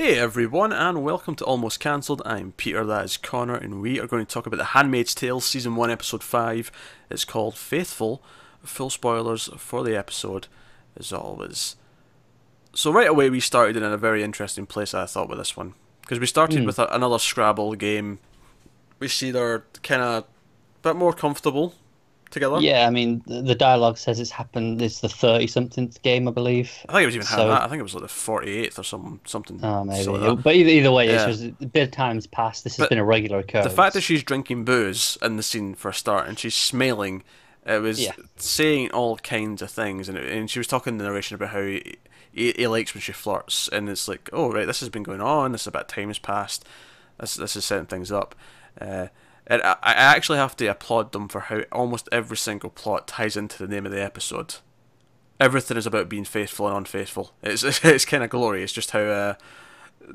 Hey 0.00 0.16
everyone, 0.16 0.72
and 0.72 1.02
welcome 1.02 1.34
to 1.34 1.44
Almost 1.44 1.80
Cancelled. 1.80 2.22
I'm 2.24 2.52
Peter, 2.52 2.84
that 2.86 3.04
is 3.04 3.16
Connor, 3.16 3.56
and 3.56 3.82
we 3.82 3.98
are 3.98 4.06
going 4.06 4.24
to 4.24 4.32
talk 4.32 4.46
about 4.46 4.58
The 4.58 4.66
Handmaid's 4.66 5.12
Tale, 5.12 5.40
Season 5.40 5.74
1, 5.74 5.90
Episode 5.90 6.22
5. 6.22 6.70
It's 7.10 7.24
called 7.24 7.56
Faithful. 7.56 8.22
Full 8.62 8.90
spoilers 8.90 9.48
for 9.56 9.82
the 9.82 9.96
episode, 9.98 10.46
as 10.96 11.12
always. 11.12 11.74
So, 12.74 12.92
right 12.92 13.08
away, 13.08 13.28
we 13.28 13.40
started 13.40 13.76
in 13.76 13.82
a 13.82 13.96
very 13.96 14.22
interesting 14.22 14.66
place, 14.66 14.94
I 14.94 15.04
thought, 15.06 15.28
with 15.28 15.38
this 15.38 15.56
one. 15.56 15.74
Because 16.02 16.20
we 16.20 16.26
started 16.26 16.60
Mm. 16.62 16.66
with 16.66 16.78
a, 16.78 16.86
another 16.94 17.18
Scrabble 17.18 17.74
game. 17.74 18.20
We 19.00 19.08
see 19.08 19.32
they're 19.32 19.64
kind 19.82 20.00
of 20.02 20.22
a 20.22 20.26
bit 20.82 20.94
more 20.94 21.12
comfortable 21.12 21.74
together. 22.30 22.58
Yeah, 22.60 22.86
I 22.86 22.90
mean, 22.90 23.22
the, 23.26 23.54
dialogue 23.54 23.98
says 23.98 24.20
it's 24.20 24.30
happened. 24.30 24.80
It's 24.82 25.00
the 25.00 25.08
thirty 25.08 25.46
something 25.46 25.92
game, 26.02 26.28
I 26.28 26.30
believe. 26.30 26.70
I 26.88 26.92
think 26.92 27.02
it 27.02 27.06
was 27.06 27.14
even 27.16 27.26
So- 27.26 27.48
that. 27.48 27.62
I 27.62 27.68
think 27.68 27.80
it 27.80 27.82
was 27.82 27.94
like 27.94 28.02
the 28.02 28.08
48th 28.08 28.78
or 28.78 28.82
something. 28.84 29.20
something 29.24 29.60
Oh, 29.64 29.84
maybe. 29.84 30.06
like. 30.10 30.42
But 30.42 30.54
either, 30.54 30.70
either 30.70 30.92
way, 30.92 31.06
Yeah. 31.08 31.26
it's 31.28 31.38
just 31.40 31.52
a 31.62 31.66
bit 31.66 31.82
of 31.88 31.90
time's 31.90 32.26
passed. 32.26 32.64
This 32.64 32.76
has 32.76 32.84
But 32.84 32.90
been 32.90 32.98
a 32.98 33.04
regular 33.04 33.38
occurrence. 33.38 33.68
The 33.68 33.74
fact 33.76 33.94
that 33.94 34.02
she's 34.02 34.22
drinking 34.22 34.64
booze 34.64 35.16
in 35.22 35.36
the 35.36 35.42
scene 35.42 35.74
for 35.74 35.88
a 35.88 35.94
start 35.94 36.28
and 36.28 36.38
she's 36.38 36.54
smelling, 36.54 37.22
it 37.66 37.80
was 37.82 38.00
Yeah. 38.00 38.12
saying 38.36 38.90
all 38.92 39.16
kinds 39.18 39.60
of 39.62 39.70
things, 39.70 40.08
and, 40.08 40.16
it, 40.16 40.30
and 40.30 40.50
she 40.50 40.58
was 40.58 40.66
talking 40.66 40.94
in 40.94 40.98
the 40.98 41.04
narration 41.04 41.34
about 41.34 41.50
how 41.50 41.62
he, 41.62 41.96
he, 42.32 42.52
he 42.56 42.66
likes 42.66 42.94
when 42.94 43.00
she 43.00 43.12
flirts, 43.12 43.68
and 43.68 43.88
it's 43.88 44.06
like, 44.08 44.30
oh 44.32 44.52
right, 44.52 44.66
this 44.66 44.80
has 44.80 44.88
been 44.88 45.02
going 45.02 45.20
on. 45.20 45.52
This 45.52 45.62
is 45.62 45.66
about 45.66 45.88
time 45.88 46.08
has 46.08 46.18
passed. 46.18 46.64
This 47.20 47.34
this 47.34 47.56
is 47.56 47.64
setting 47.64 47.86
things 47.86 48.12
up. 48.12 48.34
Uh, 48.80 49.08
and 49.48 49.62
I, 49.62 49.76
I 49.82 49.92
actually 49.92 50.38
have 50.38 50.56
to 50.58 50.66
applaud 50.66 51.12
them 51.12 51.28
for 51.28 51.40
how 51.40 51.62
almost 51.72 52.08
every 52.12 52.36
single 52.36 52.70
plot 52.70 53.08
ties 53.08 53.36
into 53.36 53.58
the 53.58 53.72
name 53.72 53.86
of 53.86 53.92
the 53.92 54.02
episode. 54.02 54.56
Everything 55.40 55.76
is 55.76 55.86
about 55.86 56.08
being 56.08 56.24
faithful 56.24 56.66
and 56.68 56.76
unfaithful. 56.76 57.32
It's 57.42 57.62
it's, 57.84 58.04
kind 58.04 58.22
of 58.24 58.30
glorious 58.30 58.72
just 58.72 58.90
how 58.90 59.00
uh, 59.00 59.34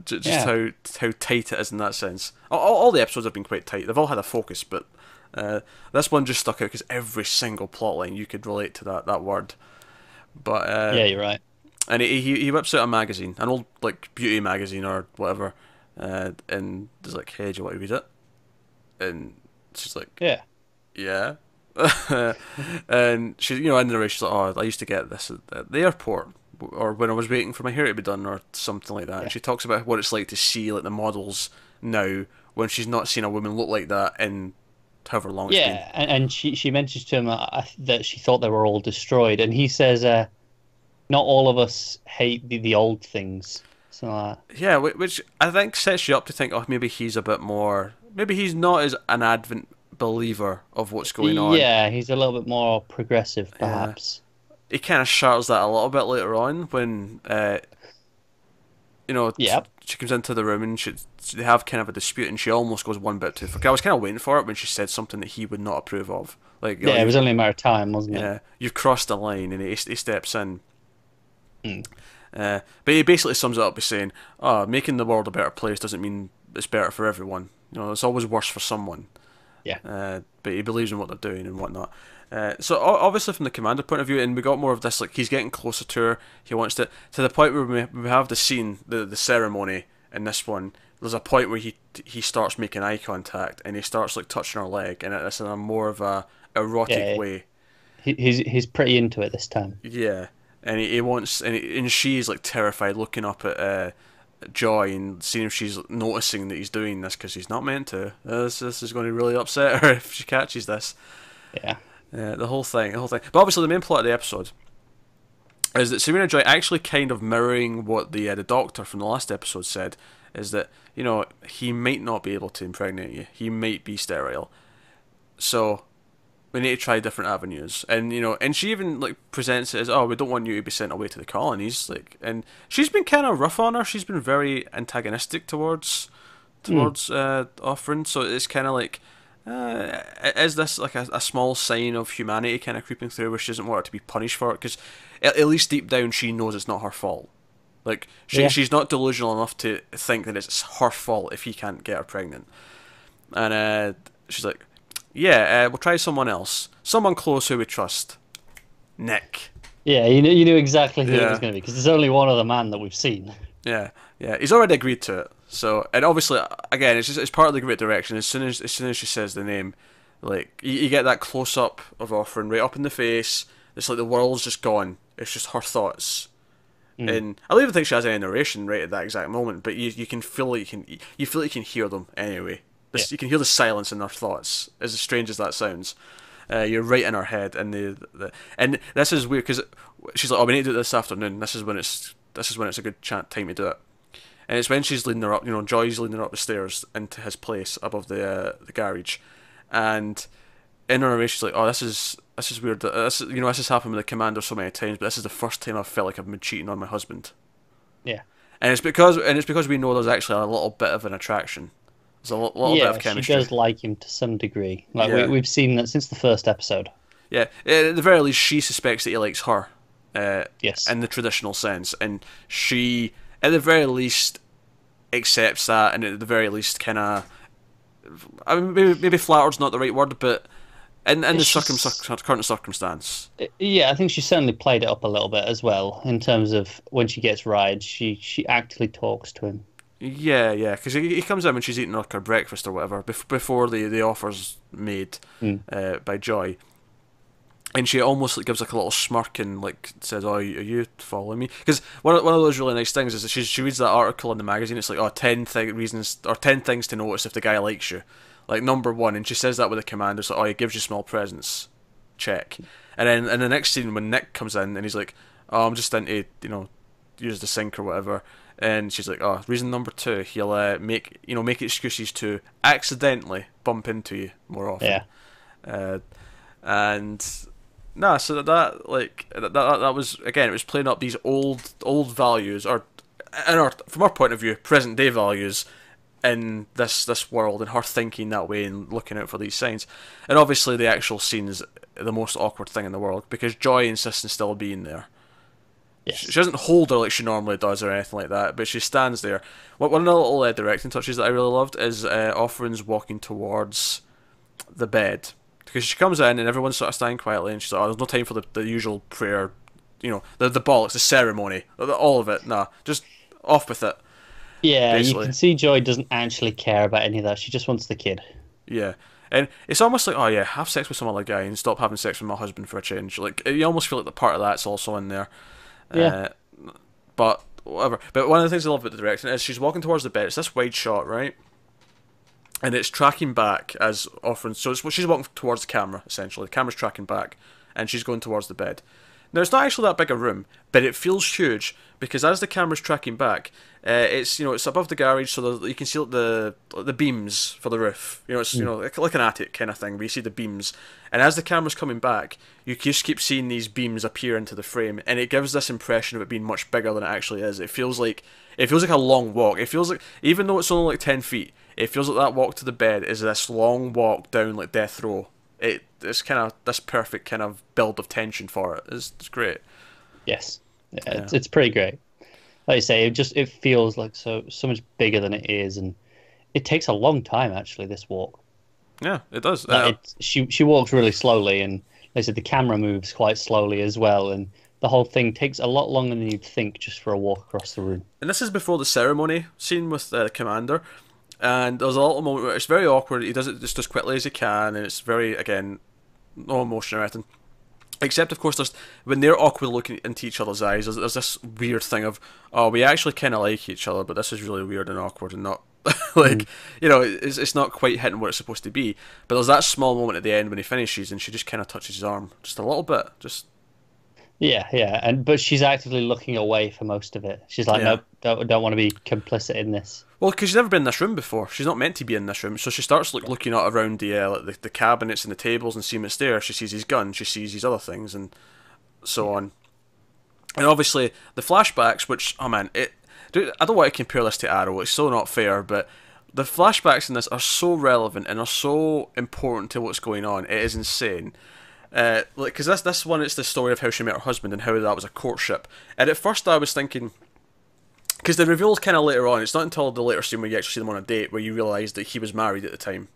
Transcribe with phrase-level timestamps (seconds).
[0.06, 0.46] just Yeah.
[0.46, 0.68] how
[1.00, 2.34] how tight it is in that sense.
[2.52, 3.88] All, all the episodes have been quite tight.
[3.88, 4.86] They've all had a focus, but
[5.34, 5.62] uh,
[5.94, 9.06] this one just stuck out because every single plot line you could relate to that
[9.06, 9.56] that word.
[10.42, 11.40] But uh, yeah, you're right.
[11.88, 15.54] and he, he he whips out a magazine, an old like beauty magazine or whatever,
[15.98, 18.06] uh, and he's like, "Hey, do you want to read it?"
[19.10, 19.34] And
[19.76, 20.42] she's like, Yeah,
[20.96, 21.36] "Yeah."
[22.88, 25.32] and she, you know, in the race, she's like, "Oh, I used to get this
[25.52, 26.30] at the airport,
[26.60, 29.16] or when I was waiting for my hair to be done, or something like that."
[29.18, 29.22] Yeah.
[29.24, 31.50] And she talks about what it's like to see like the models
[31.82, 34.54] now when she's not seen a woman look like that in
[35.10, 35.76] however long it's been.
[35.76, 38.80] yeah, and, and she she mentions to him uh, that she thought they were all
[38.80, 40.28] destroyed, and he says, uh,
[41.10, 45.50] "Not all of us hate the, the old things." So uh, Yeah, whi- which I
[45.52, 48.84] think sets you up to think, oh, maybe he's a bit more, maybe he's not
[48.84, 51.58] as an advent believer of what's going on.
[51.58, 54.22] yeah, he's a little bit more progressive, perhaps.
[54.70, 57.60] He kind of shatters that a little bit later on when, uh,
[59.08, 59.68] you know, Yep.
[59.86, 60.96] she comes into the room and she,
[61.36, 63.62] they have kind of a dispute and she almost goes one bit too far.
[63.68, 65.78] I was kind of waiting for it when she said something that he would not
[65.78, 66.38] approve of.
[66.62, 68.20] Like, Yeah, know, it was only a matter of time, wasn't it?
[68.22, 70.62] yeah, you've crossed the line, and he, he steps in.
[71.64, 71.82] Hmm.
[72.36, 75.50] Uh, but he basically sums it up by saying, "Oh, making the world a better
[75.52, 77.50] place doesn't mean it's better for everyone.
[77.74, 79.08] You know, it's always worse for someone."
[79.64, 79.78] Yeah.
[79.86, 81.92] Uh, but he believes in what they're doing and whatnot.
[82.32, 85.00] Uh, so obviously, from the commander point of view, and we got more of this.
[85.00, 86.20] Like he's getting closer to her.
[86.44, 89.86] He wants to to the point where we, we have the scene, the the ceremony
[90.14, 90.74] in this one.
[91.00, 91.76] There's a point where he
[92.06, 95.48] he starts making eye contact and he starts like touching her leg, and it's in
[95.48, 97.18] a more of a erotic Yeah.
[97.18, 97.44] way.
[98.04, 99.80] He, he's he's pretty into it this time.
[99.84, 100.28] Yeah,
[100.64, 103.92] and he, he wants, and he, and she's like terrified, looking up at uh,
[104.52, 108.14] Joy and seeing if she's noticing that he's doing this because he's not meant to.
[108.26, 110.96] This this is going to really upset her if she catches this.
[111.54, 111.78] Yeah.
[112.14, 113.22] Uh, the whole thing, the whole thing.
[113.32, 114.52] But obviously, the main plot of the episode
[115.76, 119.06] is that Serena Joy actually kind of mirroring what the uh, the doctor from the
[119.06, 119.98] last episode said
[120.36, 123.28] is that you know he might not be able to impregnate you.
[123.32, 124.52] He might be sterile.
[125.38, 125.86] So
[126.54, 127.84] we need to try different avenues.
[127.90, 130.56] And you know, and she even like presents it as, "Oh, we don't want you
[130.56, 133.74] to be sent away to the colonies." Like, and she's been kind of rough on
[133.74, 133.84] her.
[133.84, 136.10] She's been very antagonistic towards
[136.64, 138.08] towards uh, Offred.
[138.08, 139.02] So it's kind of like,
[139.46, 140.00] uh,
[140.36, 143.52] is this like a, a small sign of humanity kind of creeping through, where she
[143.52, 144.54] doesn't want her to be punished for it?
[144.62, 144.78] Because
[145.22, 147.30] at, at least deep down, she knows it's not her fault.
[147.84, 148.48] Like she, Yeah.
[148.48, 152.04] she's not delusional enough to think that it's her fault if he can't get her
[152.04, 152.48] pregnant.
[153.34, 153.94] And uh,
[154.30, 154.64] she's like,
[155.14, 158.18] "Yeah, uh, we'll try someone else, someone close who we trust."
[158.98, 159.50] Nick.
[159.86, 162.10] Yeah, you knew, you knew exactly who it was going to be because there's only
[162.10, 163.34] one other man that we've seen.
[163.66, 165.32] Yeah, yeah, he's already agreed to it.
[165.48, 166.40] So, and obviously,
[166.72, 168.18] again, it's just it's part of the great direction.
[168.18, 169.76] As soon as as soon as she says the name,
[170.22, 173.46] like you, you get that close up of Offred right up in the face.
[173.76, 174.98] It's like the world's just gone.
[175.18, 176.30] It's just her thoughts.
[176.98, 179.76] And I don't even think she has any narration right at that exact moment, but
[179.76, 182.62] you you can feel like you can you feel like you can hear them anyway.
[182.94, 183.16] This, Yeah.
[183.16, 185.96] You can hear the silence in their thoughts, as strange as that sounds.
[186.52, 189.62] Uh, you're right in her head, and the, the and this is weird because
[190.16, 191.40] she's like, "Oh, we need to do it this afternoon.
[191.40, 193.78] This is when it's this is when it's a good chat time to do it."
[194.48, 196.84] And it's when she's leading her up, you know, Joy's leading her up the stairs
[196.94, 199.18] into his place above the uh, the garage,
[199.72, 200.26] and
[200.90, 202.82] in her way she's like, "Oh, this is this is weird.
[202.82, 205.18] This is, you know, this has happened with the commander so many times, but this
[205.18, 207.32] is the first time I've felt like I've been cheating on my husband."
[208.04, 208.22] Yeah.
[208.60, 211.14] And it's because and it's because we know there's actually a little bit of an
[211.14, 211.72] attraction.
[212.24, 213.36] There's a little bit yeah, of she chemistry.
[213.36, 214.86] does like him to some degree.
[214.94, 215.26] Like Yeah.
[215.26, 216.90] we, we've seen that since the first episode.
[217.30, 219.68] Yeah, at the very least, she suspects that he likes her.
[220.16, 220.90] Uh, Yes.
[220.90, 223.12] in the traditional sense, and she,
[223.42, 224.40] at the very least,
[225.12, 227.26] accepts that, and at the very least, kind of,
[228.46, 230.48] I mean, maybe maybe flattered's not the right word, but
[231.08, 231.78] in in the circum-
[232.18, 233.30] current circumstance,
[233.60, 236.52] Yeah, I think she certainly played it up a little bit as well in terms
[236.54, 239.66] of when she gets rides, she she actively talks to him.
[240.06, 243.02] Yeah, yeah, because he, he comes in when she's eating like her breakfast or whatever
[243.04, 245.62] bef- before the the offer's made Mm.
[245.72, 246.58] uh, by Joy,
[247.76, 250.86] and she almost like gives like a little smirk and like says, "Oh, are you
[250.98, 253.62] following me?" Because one of, one of those really nice things is that she she
[253.62, 254.78] reads that article in the magazine.
[254.78, 257.90] It's like, "Oh, ten th- reasons or ten things to notice if the guy likes
[257.90, 258.04] you."
[258.48, 260.20] Like number one, and she says that with a command.
[260.20, 261.70] It's like, "Oh, he gives you small presents."
[262.18, 262.58] Check.
[262.98, 265.16] And then in the next scene when Nick comes in and he's like,
[265.50, 266.68] "Oh, I'm just into you know
[267.20, 268.22] use the sink or whatever."
[268.60, 272.40] And she's like, "Oh, reason number two, he'll uh, make you know make excuses to
[272.64, 275.04] accidentally bump into you more often." Yeah.
[275.66, 276.00] Uh,
[276.62, 277.26] and
[277.96, 281.18] nah, so that, that like that, that that was again, it was playing up these
[281.24, 282.86] old old values, or
[283.48, 285.66] in our from our point of view, present day values
[286.24, 289.86] in this this world, and her thinking that way and looking out for these signs.
[290.30, 291.64] And obviously, the actual scene is
[291.96, 295.08] the most awkward thing in the world because Joy insists on still being there.
[296.06, 296.18] Yes.
[296.18, 299.22] She doesn't hold her like she normally does or anything like that, but she stands
[299.22, 299.42] there.
[299.78, 302.84] One one of the little uh, directing touches that I really loved is uh, Offred's
[302.84, 304.02] walking towards
[304.76, 305.32] the bed
[305.66, 307.98] because she comes in and everyone's sort of standing quietly, and she's like, "Oh, there's
[307.98, 309.52] no time for the, the usual prayer,
[310.02, 312.46] you know, the the bollocks, the ceremony, all of it.
[312.46, 313.06] Nah, just
[313.44, 313.96] off with it."
[314.62, 315.22] Yeah, Basically.
[315.22, 317.38] you can see Joy doesn't actually care about any of that.
[317.38, 318.22] She just wants the kid.
[318.66, 318.94] Yeah.
[319.30, 321.98] And it's almost like, oh yeah, have sex with some other guy and stop having
[321.98, 323.18] sex with my husband for a change.
[323.18, 325.28] Like you almost feel like the part of that's also in there.
[325.94, 326.30] Yeah.
[326.68, 326.72] Uh,
[327.16, 328.00] but whatever.
[328.14, 330.10] But one of the things I love about the direction is she's walking towards the
[330.10, 330.28] bed.
[330.28, 331.36] It's this wide shot, right?
[332.62, 334.56] And it's tracking back as Offred.
[334.56, 336.46] So she's walking towards the camera essentially.
[336.46, 337.38] The camera's tracking back,
[337.76, 338.82] and she's going towards the bed.
[339.34, 342.48] Now it's not actually that big a room, but it feels huge because as the
[342.48, 343.52] camera's tracking back,
[343.86, 346.56] uh, it's you know it's above the garage, so the, you can see like, the
[346.84, 348.24] the beams for the roof.
[348.28, 350.22] You know it's you know like, like an attic kind of thing, where you see
[350.22, 350.72] the beams,
[351.12, 354.64] and as the camera's coming back, you just keep seeing these beams appear into the
[354.64, 357.60] frame, and it gives this impression of it being much bigger than it actually is.
[357.60, 358.22] It feels like
[358.58, 359.58] it feels like a long walk.
[359.58, 362.56] It feels like even though it's only like ten feet, it feels like that walk
[362.56, 365.28] to the bed is this long walk down like death row.
[365.64, 368.84] It it's kind of this perfect kind of build of tension for it.
[368.92, 369.60] It's, it's great.
[370.26, 370.60] Yes,
[370.92, 372.00] yeah, It's, it's pretty great.
[372.68, 375.78] Like you say, it just it feels like so so much bigger than it is,
[375.78, 375.96] and
[376.54, 377.88] it takes a long time actually.
[377.88, 378.40] This walk,
[379.02, 379.68] Yeah, it does.
[379.68, 381.74] like Uh, it, she she walks really slowly, and
[382.16, 384.50] like I said the camera moves quite slowly as well, and
[384.82, 387.74] the whole thing takes a lot longer than you'd think just for a walk across
[387.76, 388.04] the room.
[388.22, 390.82] and this is before the ceremony scene with the commander.
[391.44, 393.22] And there's a little moment where it's very awkward.
[393.22, 395.80] He does it just as quickly as he can, and it's very again,
[396.38, 397.26] no emotion or anything.
[398.02, 398.74] Except, of course, there's
[399.04, 400.86] when they're awkward looking into each other's eyes.
[400.86, 402.20] There's, there's this weird thing of,
[402.54, 405.34] oh, we actually kind of like each other, but this is really weird and awkward
[405.34, 405.62] and not
[406.16, 406.48] like mm.
[406.80, 408.96] you know, it's it's not quite hitting what it's supposed to be.
[409.28, 411.60] But there's that small moment at the end when he finishes, and she just kind
[411.60, 413.48] of touches his arm, just a little bit, just
[414.44, 417.42] Yeah, yeah, and but she's actively looking away for most of it.
[417.48, 417.92] She's like, Yeah.
[417.92, 420.04] nope, don't don't want to be complicit in this.
[420.20, 421.48] Well, because she's never been in this room before.
[421.48, 422.58] She's not meant to be in this room.
[422.58, 425.38] So she starts like looking out around the, uh, like the the cabinets and the
[425.38, 426.42] tables and seeing what's there.
[426.42, 427.14] She sees his gun.
[427.14, 428.36] She sees these other things and
[429.06, 429.54] so on.
[430.58, 432.92] And obviously the flashbacks, which oh man, it.
[433.32, 434.82] Dude, I don't want to compare this to Arrow.
[434.82, 435.88] It's so not fair, but
[436.34, 440.44] the flashbacks in this are so relevant and are so important to what's going on.
[440.46, 441.34] It is insane.
[441.94, 444.52] Uh, like, because this this one, it's the story of how she met her husband
[444.52, 445.68] and how that was a courtship.
[445.98, 447.12] And at first, I was thinking,
[448.18, 449.42] because the reveal's kind of later on.
[449.44, 451.42] It's not until the later scene where you actually see them on a date where
[451.42, 453.10] you realise that he was married at the time.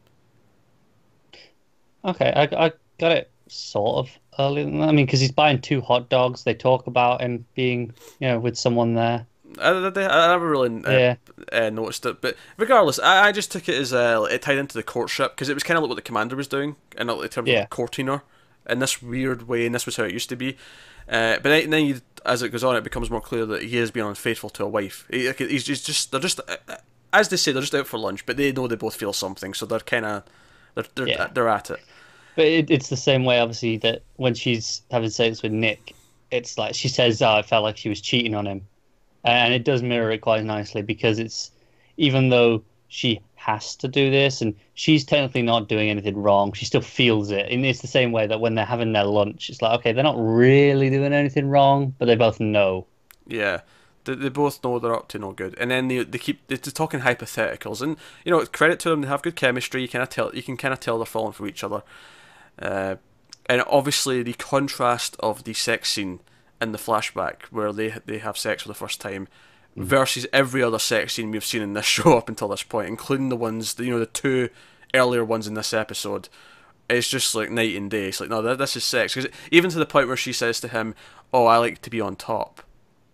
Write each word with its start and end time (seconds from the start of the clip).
Okay, 2.05 2.31
I 2.35 2.65
I 2.65 2.71
got 2.99 3.11
it 3.11 3.31
sort 3.47 3.97
of 3.97 4.09
earlier 4.39 4.65
than 4.65 4.79
that. 4.79 4.89
I 4.89 4.91
mean, 4.91 5.05
because 5.05 5.19
he's 5.19 5.31
buying 5.31 5.59
two 5.59 5.81
hot 5.81 6.09
dogs. 6.09 6.43
They 6.43 6.53
talk 6.53 6.87
about 6.87 7.21
him 7.21 7.45
being, 7.55 7.93
you 8.19 8.27
know, 8.27 8.39
with 8.39 8.57
someone 8.57 8.93
there. 8.93 9.25
I, 9.59 9.69
I, 9.69 9.87
I 9.87 10.27
never 10.27 10.49
really 10.49 10.83
uh, 10.83 10.91
Yeah. 10.91 11.15
uh, 11.51 11.69
noticed 11.69 12.05
it, 12.05 12.21
but 12.21 12.35
regardless, 12.57 12.99
I, 12.99 13.29
I 13.29 13.31
just 13.31 13.51
took 13.51 13.67
it 13.67 13.75
as 13.75 13.93
uh, 13.93 14.27
it 14.29 14.41
tied 14.43 14.57
into 14.57 14.75
the 14.77 14.83
courtship 14.83 15.31
because 15.35 15.49
it 15.49 15.53
was 15.55 15.63
kind 15.63 15.77
of 15.77 15.83
like 15.83 15.89
what 15.89 15.95
the 15.95 16.01
commander 16.01 16.35
was 16.35 16.47
doing, 16.47 16.75
and 16.97 17.09
in 17.09 17.29
terms 17.29 17.47
Yeah. 17.49 17.63
of 17.63 17.69
courting 17.69 18.07
her 18.07 18.21
in 18.69 18.79
this 18.79 19.01
weird 19.01 19.47
way, 19.47 19.65
and 19.65 19.73
this 19.73 19.85
was 19.85 19.95
how 19.95 20.03
it 20.03 20.11
used 20.13 20.29
to 20.29 20.35
be. 20.35 20.57
Uh, 21.09 21.35
but 21.41 21.69
then, 21.69 21.85
you, 21.85 22.01
as 22.25 22.41
it 22.41 22.49
goes 22.49 22.63
on, 22.63 22.75
it 22.75 22.83
becomes 22.83 23.09
more 23.09 23.21
clear 23.21 23.45
that 23.45 23.63
he 23.63 23.77
has 23.77 23.91
been 23.91 24.05
unfaithful 24.05 24.49
to 24.51 24.63
a 24.65 24.67
wife. 24.67 25.07
He, 25.09 25.31
he's 25.31 25.63
just, 25.63 26.11
they're 26.11 26.19
just 26.19 26.39
uh, 26.47 26.57
as 27.13 27.29
they 27.29 27.37
say 27.37 27.51
they're 27.51 27.61
just 27.61 27.73
out 27.75 27.87
for 27.87 27.97
lunch, 27.97 28.25
but 28.25 28.37
they 28.37 28.51
know 28.51 28.67
they 28.67 28.75
both 28.75 28.95
feel 28.95 29.13
something, 29.13 29.53
so 29.53 29.65
they're 29.65 29.79
kind 29.79 30.05
of 30.05 30.23
they're 30.75 30.85
they're, 30.95 31.07
Yeah. 31.07 31.27
they're 31.33 31.47
at 31.49 31.69
it. 31.71 31.79
But 32.35 32.45
it, 32.45 32.69
it's 32.69 32.89
the 32.89 32.97
same 32.97 33.23
way, 33.25 33.39
obviously, 33.39 33.77
that 33.77 34.03
when 34.17 34.35
she's 34.35 34.81
having 34.91 35.09
sex 35.09 35.41
with 35.41 35.51
Nick, 35.51 35.95
it's 36.29 36.57
like 36.57 36.75
she 36.75 36.87
says, 36.89 37.21
"Oh, 37.21 37.31
I 37.31 37.41
felt 37.41 37.63
like 37.63 37.77
she 37.77 37.89
was 37.89 38.01
cheating 38.01 38.35
on 38.35 38.45
him," 38.45 38.61
and 39.23 39.53
it 39.53 39.63
does 39.63 39.81
mirror 39.81 40.11
it 40.11 40.19
quite 40.19 40.43
nicely 40.43 40.81
because 40.81 41.19
it's 41.19 41.51
even 41.95 42.29
though 42.29 42.61
she 42.89 43.21
has 43.37 43.75
to 43.77 43.87
do 43.87 44.11
this 44.11 44.41
and 44.41 44.53
she's 44.73 45.05
technically 45.05 45.41
not 45.41 45.69
doing 45.69 45.89
anything 45.89 46.17
wrong, 46.17 46.51
she 46.53 46.65
still 46.65 46.81
feels 46.81 47.31
it. 47.31 47.49
And 47.49 47.65
it's 47.65 47.81
the 47.81 47.87
same 47.87 48.11
way 48.11 48.27
that 48.27 48.41
when 48.41 48.55
they're 48.55 48.65
having 48.65 48.91
their 48.93 49.05
lunch, 49.05 49.49
it's 49.49 49.61
like, 49.61 49.79
okay, 49.79 49.93
they're 49.93 50.03
not 50.03 50.17
really 50.17 50.89
doing 50.89 51.13
anything 51.13 51.49
wrong, 51.49 51.95
but 51.97 52.05
they 52.05 52.15
both 52.15 52.39
know. 52.39 52.87
Yeah, 53.27 53.61
they, 54.07 54.15
they 54.15 54.29
both 54.29 54.63
know 54.63 54.79
they're 54.79 54.95
up 54.95 55.07
to 55.09 55.19
no 55.19 55.31
good, 55.33 55.55
and 55.59 55.69
then 55.69 55.87
they 55.87 56.03
they 56.03 56.17
keep 56.17 56.47
they're 56.47 56.57
talking 56.57 57.01
hypotheticals, 57.01 57.81
and 57.81 57.97
you 58.25 58.31
know 58.31 58.39
it's 58.39 58.49
credit 58.49 58.79
to 58.81 58.89
them, 58.89 59.01
they 59.01 59.07
have 59.07 59.21
good 59.21 59.35
chemistry. 59.35 59.81
You 59.81 59.87
kind 59.87 60.03
of 60.03 60.09
tell 60.09 60.33
you 60.33 60.41
can 60.41 60.57
kind 60.57 60.73
of 60.73 60.79
tell 60.79 60.97
they're 60.97 61.05
falling 61.05 61.33
for 61.33 61.47
each 61.47 61.63
other, 61.63 61.83
uh, 62.59 62.95
and 63.45 63.63
obviously 63.67 64.23
the 64.23 64.33
contrast 64.33 65.15
of 65.19 65.43
the 65.43 65.53
sex 65.53 65.91
scene 65.91 66.21
in 66.61 66.71
the 66.71 66.77
flashback 66.77 67.43
where 67.51 67.71
they 67.71 67.93
they 68.05 68.17
have 68.17 68.37
sex 68.37 68.63
for 68.63 68.69
the 68.69 68.73
first 68.73 68.99
time. 68.99 69.27
Versus 69.77 70.25
every 70.33 70.63
other 70.63 70.79
sex 70.79 71.13
scene 71.13 71.29
we've 71.31 71.45
seen 71.45 71.61
in 71.61 71.73
this 71.73 71.85
show 71.97 72.17
up 72.17 72.29
until 72.29 72.47
this 72.47 72.63
point, 72.63 72.87
including 72.87 73.29
the 73.29 73.35
ones, 73.35 73.75
you 73.77 73.91
know, 73.91 73.99
the 73.99 74.05
two 74.05 74.49
earlier 74.93 75.23
ones 75.23 75.47
in 75.47 75.53
this 75.53 75.73
episode, 75.73 76.29
it's 76.89 77.09
just 77.09 77.35
like 77.35 77.51
night 77.51 77.75
and 77.75 77.91
day. 77.91 78.07
It's 78.07 78.19
like 78.19 78.29
no, 78.29 78.41
th- 78.41 78.57
this 78.57 78.75
is 78.75 78.83
sex. 78.83 79.13
Because 79.13 79.31
even 79.51 79.69
to 79.71 79.79
the 79.79 79.85
point 79.85 80.07
where 80.07 80.17
she 80.17 80.33
says 80.33 80.59
to 80.61 80.67
him, 80.67 80.95
"Oh, 81.33 81.45
I 81.45 81.57
like 81.57 81.81
to 81.81 81.89
be 81.89 82.01
on 82.01 82.15
top. 82.15 82.61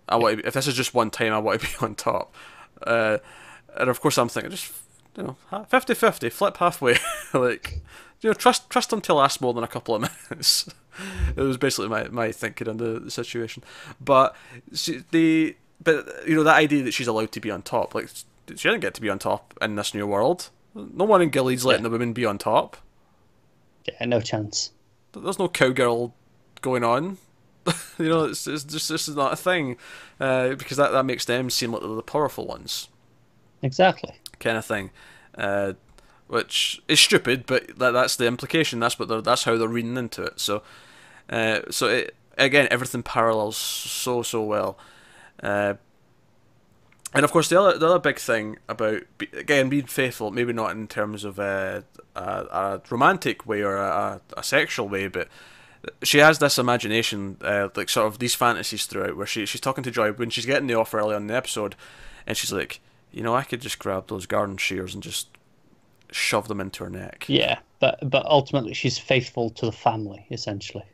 I 0.08 0.16
want 0.16 0.38
to 0.38 0.44
be, 0.44 0.48
if 0.48 0.54
this 0.54 0.68
is 0.68 0.76
just 0.76 0.94
one 0.94 1.10
time, 1.10 1.34
I 1.34 1.40
want 1.40 1.62
to 1.62 1.68
be 1.80 1.86
on 1.86 1.96
top." 1.96 2.34
Uh, 2.82 3.18
and 3.76 3.90
of 3.90 4.00
course 4.02 4.18
I'm 4.18 4.30
thinking 4.30 4.52
just 4.52 4.72
you 5.18 5.24
know 5.24 5.38
50-50, 5.52 6.32
flip 6.32 6.58
halfway, 6.58 6.98
like 7.34 7.82
you 8.22 8.30
know 8.30 8.34
trust 8.34 8.70
trust 8.70 8.90
them 8.90 9.02
to 9.02 9.14
last 9.14 9.42
more 9.42 9.54
than 9.54 9.64
a 9.64 9.68
couple 9.68 9.96
of 9.96 10.02
minutes. 10.30 10.70
it 11.36 11.42
was 11.42 11.58
basically 11.58 11.90
my, 11.90 12.08
my 12.10 12.32
thinking 12.32 12.68
on 12.68 12.78
the, 12.78 13.00
the 13.00 13.12
situation, 13.12 13.64
but 14.00 14.36
she, 14.74 15.04
the 15.12 15.56
but 15.84 16.28
you 16.28 16.36
know 16.36 16.44
that 16.44 16.56
idea 16.58 16.84
that 16.84 16.94
she's 16.94 17.08
allowed 17.08 17.32
to 17.34 17.40
be 17.40 17.52
on 17.52 17.62
top, 17.62 17.94
like 17.96 18.10
she 18.10 18.70
didn't 18.70 18.82
get 18.82 18.94
to 18.96 19.02
be 19.02 19.10
on 19.10 19.20
top 19.20 19.54
in 19.62 19.76
this 19.76 19.94
new 19.94 20.08
world. 20.08 20.50
No 20.76 21.06
one 21.06 21.22
in 21.22 21.30
Gilead's 21.30 21.66
letting 21.66 21.84
Yeah. 21.84 21.90
the 21.90 21.92
women 21.94 22.14
be 22.14 22.26
on 22.26 22.38
top. 22.38 22.78
Yeah, 23.86 24.06
no 24.06 24.22
chance. 24.22 24.72
There's 25.12 25.38
no 25.40 25.48
cowgirl 25.48 26.14
going 26.62 26.84
on. 26.84 27.18
you 28.00 28.10
know, 28.10 28.26
it's, 28.26 28.48
it's 28.48 28.64
just 28.64 28.90
this 28.90 29.08
is 29.08 29.16
not 29.16 29.34
a 29.34 29.36
thing 29.38 29.78
uh, 30.20 30.50
because 30.56 30.78
that, 30.78 30.92
that 30.92 31.06
makes 31.06 31.26
them 31.26 31.50
seem 31.50 31.72
like 31.72 31.82
they're 31.82 31.90
the 31.96 32.02
powerful 32.02 32.46
ones, 32.48 32.90
Exactly. 33.62 34.14
kind 34.40 34.58
of 34.58 34.66
thing. 34.66 34.92
Uh, 35.38 35.74
which 36.28 36.82
is 36.88 37.00
stupid, 37.00 37.46
but 37.46 37.78
that, 37.78 37.92
that's 37.92 38.16
the 38.16 38.26
implication. 38.26 38.80
That's 38.80 38.98
what 38.98 39.08
they're, 39.08 39.22
that's 39.22 39.44
how 39.44 39.58
they're 39.58 39.68
reading 39.68 39.98
into 39.98 40.24
it. 40.24 40.40
So, 40.40 40.64
uh, 41.30 41.62
so 41.70 41.88
it, 41.88 42.16
again, 42.38 42.68
everything 42.72 43.04
parallels 43.04 43.56
so 43.58 44.24
so 44.24 44.42
well. 44.44 44.78
Uh, 45.42 45.76
and 47.14 47.24
of 47.24 47.32
course, 47.32 47.50
the 47.50 47.60
other 47.60 47.78
the 47.78 47.88
other 47.88 48.00
big 48.00 48.18
thing 48.18 48.58
about 48.68 49.04
again 49.34 49.70
being 49.70 49.86
faithful, 49.86 50.32
maybe 50.32 50.54
not 50.54 50.72
in 50.72 50.88
terms 50.88 51.24
of 51.24 51.38
a, 51.38 51.84
a, 52.16 52.22
a 52.22 52.82
romantic 52.90 53.46
way 53.46 53.62
or 53.62 53.78
a, 53.78 54.20
a 54.36 54.44
sexual 54.44 54.90
way, 54.90 55.08
but 55.08 55.28
she 56.02 56.20
has 56.20 56.40
this 56.40 56.58
imagination, 56.58 57.38
uh, 57.42 57.70
like 57.76 57.90
sort 57.90 58.08
of 58.08 58.20
these 58.20 58.36
fantasies 58.36 58.86
throughout, 58.86 59.16
where 59.16 59.28
she 59.28 59.46
she's 59.46 59.62
talking 59.62 59.84
to 59.84 59.92
Joy 59.92 60.12
when 60.14 60.30
she's 60.30 60.46
getting 60.46 60.68
the 60.68 60.76
offer 60.76 61.00
early 61.00 61.16
on 61.16 61.24
in 61.24 61.28
the 61.28 61.36
episode, 61.36 61.76
and 62.26 62.36
she's 62.36 62.52
like, 62.54 62.80
you 63.12 63.22
know, 63.22 63.36
I 63.36 63.44
could 63.44 63.62
just 63.62 63.80
grab 63.80 64.08
those 64.08 64.26
garden 64.26 64.58
shears 64.58 64.94
and 64.94 65.04
just 65.04 65.28
shove 66.12 66.48
them 66.48 66.62
into 66.62 66.84
her 66.84 66.90
neck. 66.90 67.26
Yeah, 67.28 67.60
but 67.80 68.00
but 68.10 68.26
ultimately 68.26 68.74
she's 68.74 68.98
faithful 68.98 69.50
to 69.52 69.66
the 69.66 69.72
family 69.72 70.26
essentially. 70.32 70.86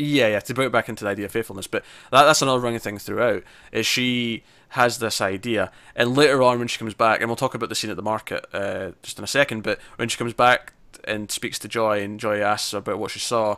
Yeah, 0.00 0.28
yeah, 0.28 0.40
to 0.40 0.54
bring 0.54 0.68
it 0.68 0.72
back 0.72 0.88
into 0.88 1.02
the 1.02 1.10
idea 1.10 1.24
of 1.24 1.32
faithfulness. 1.32 1.66
But 1.66 1.84
that, 2.12 2.22
that's 2.22 2.40
another 2.40 2.60
running 2.60 2.78
thing 2.78 2.98
throughout, 2.98 3.42
is 3.72 3.84
she 3.84 4.44
has 4.70 4.98
this 4.98 5.20
idea. 5.20 5.72
And 5.96 6.16
later 6.16 6.40
on 6.40 6.60
when 6.60 6.68
she 6.68 6.78
comes 6.78 6.94
back, 6.94 7.20
and 7.20 7.28
we'll 7.28 7.36
talk 7.36 7.54
about 7.54 7.68
the 7.68 7.74
scene 7.74 7.90
at 7.90 7.96
the 7.96 8.02
market 8.02 8.46
uh, 8.52 8.92
just 9.02 9.18
in 9.18 9.24
a 9.24 9.26
second, 9.26 9.64
but 9.64 9.80
when 9.96 10.08
she 10.08 10.16
comes 10.16 10.34
back 10.34 10.72
and 11.02 11.30
speaks 11.32 11.58
to 11.58 11.68
Joy, 11.68 12.00
and 12.00 12.20
Joy 12.20 12.38
asks 12.38 12.70
her 12.70 12.78
about 12.78 13.00
what 13.00 13.10
she 13.10 13.18
saw, 13.18 13.56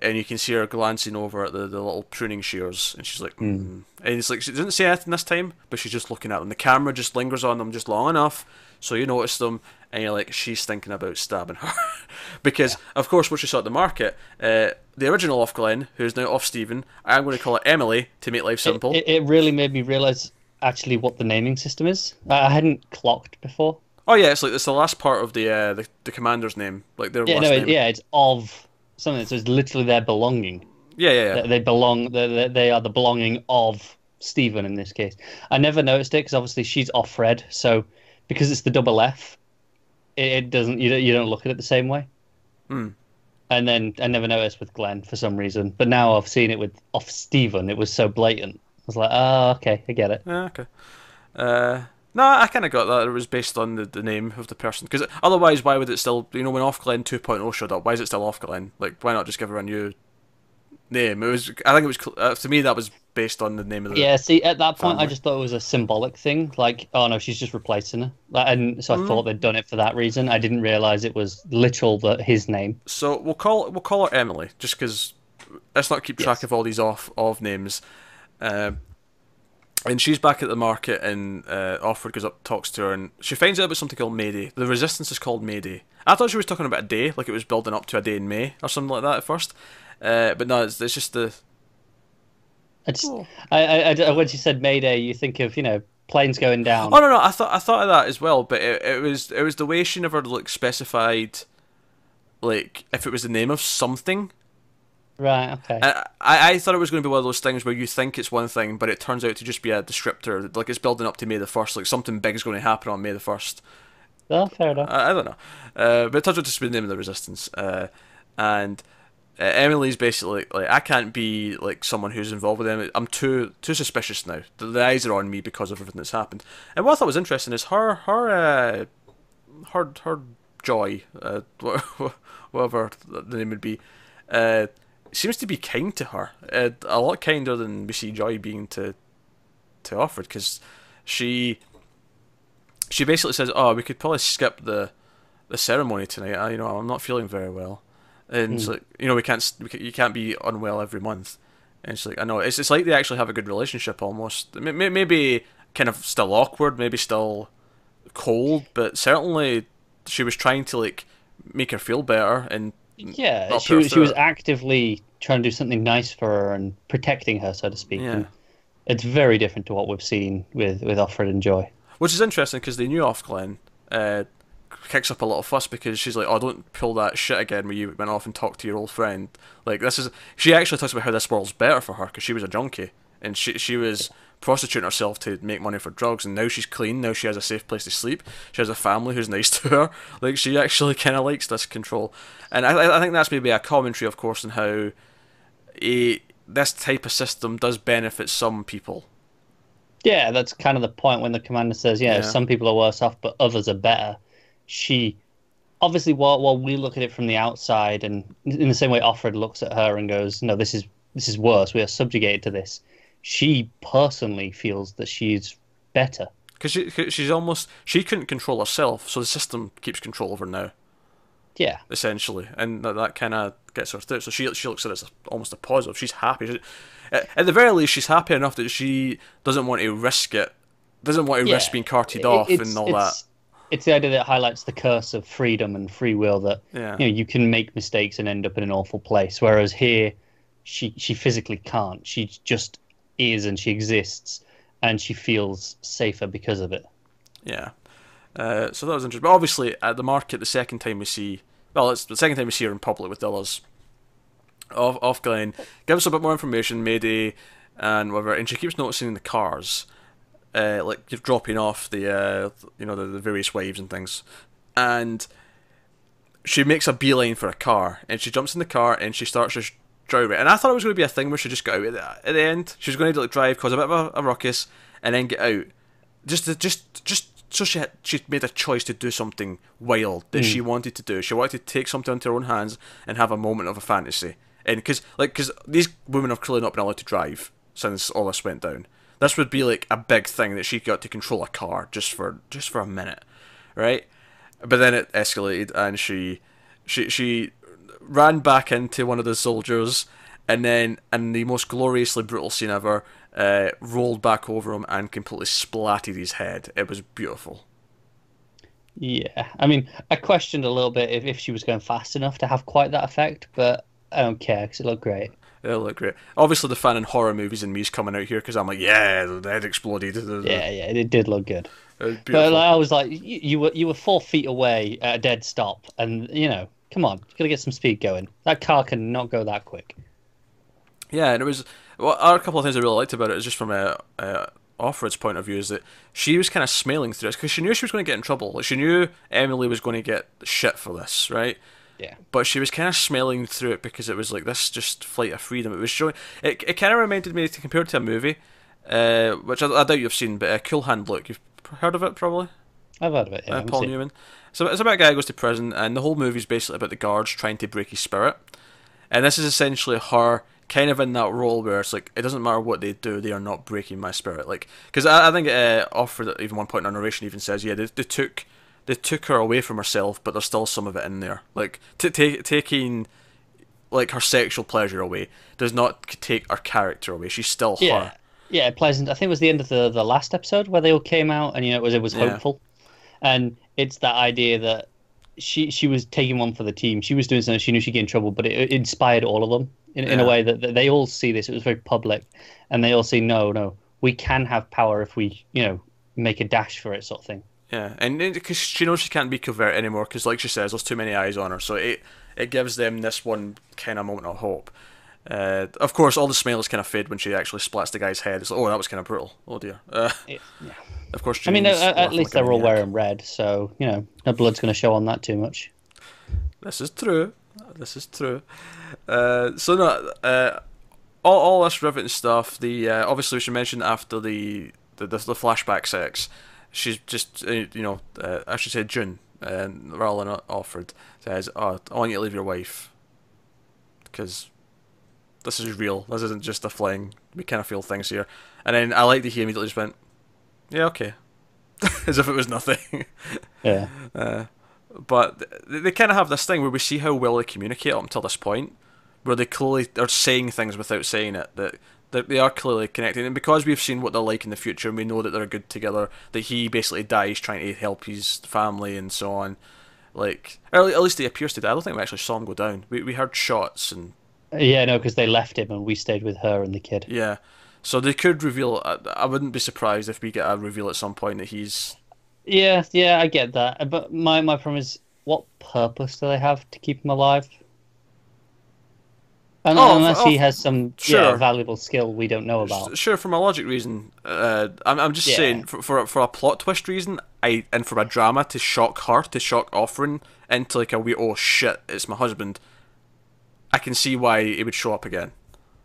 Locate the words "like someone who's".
121.56-122.32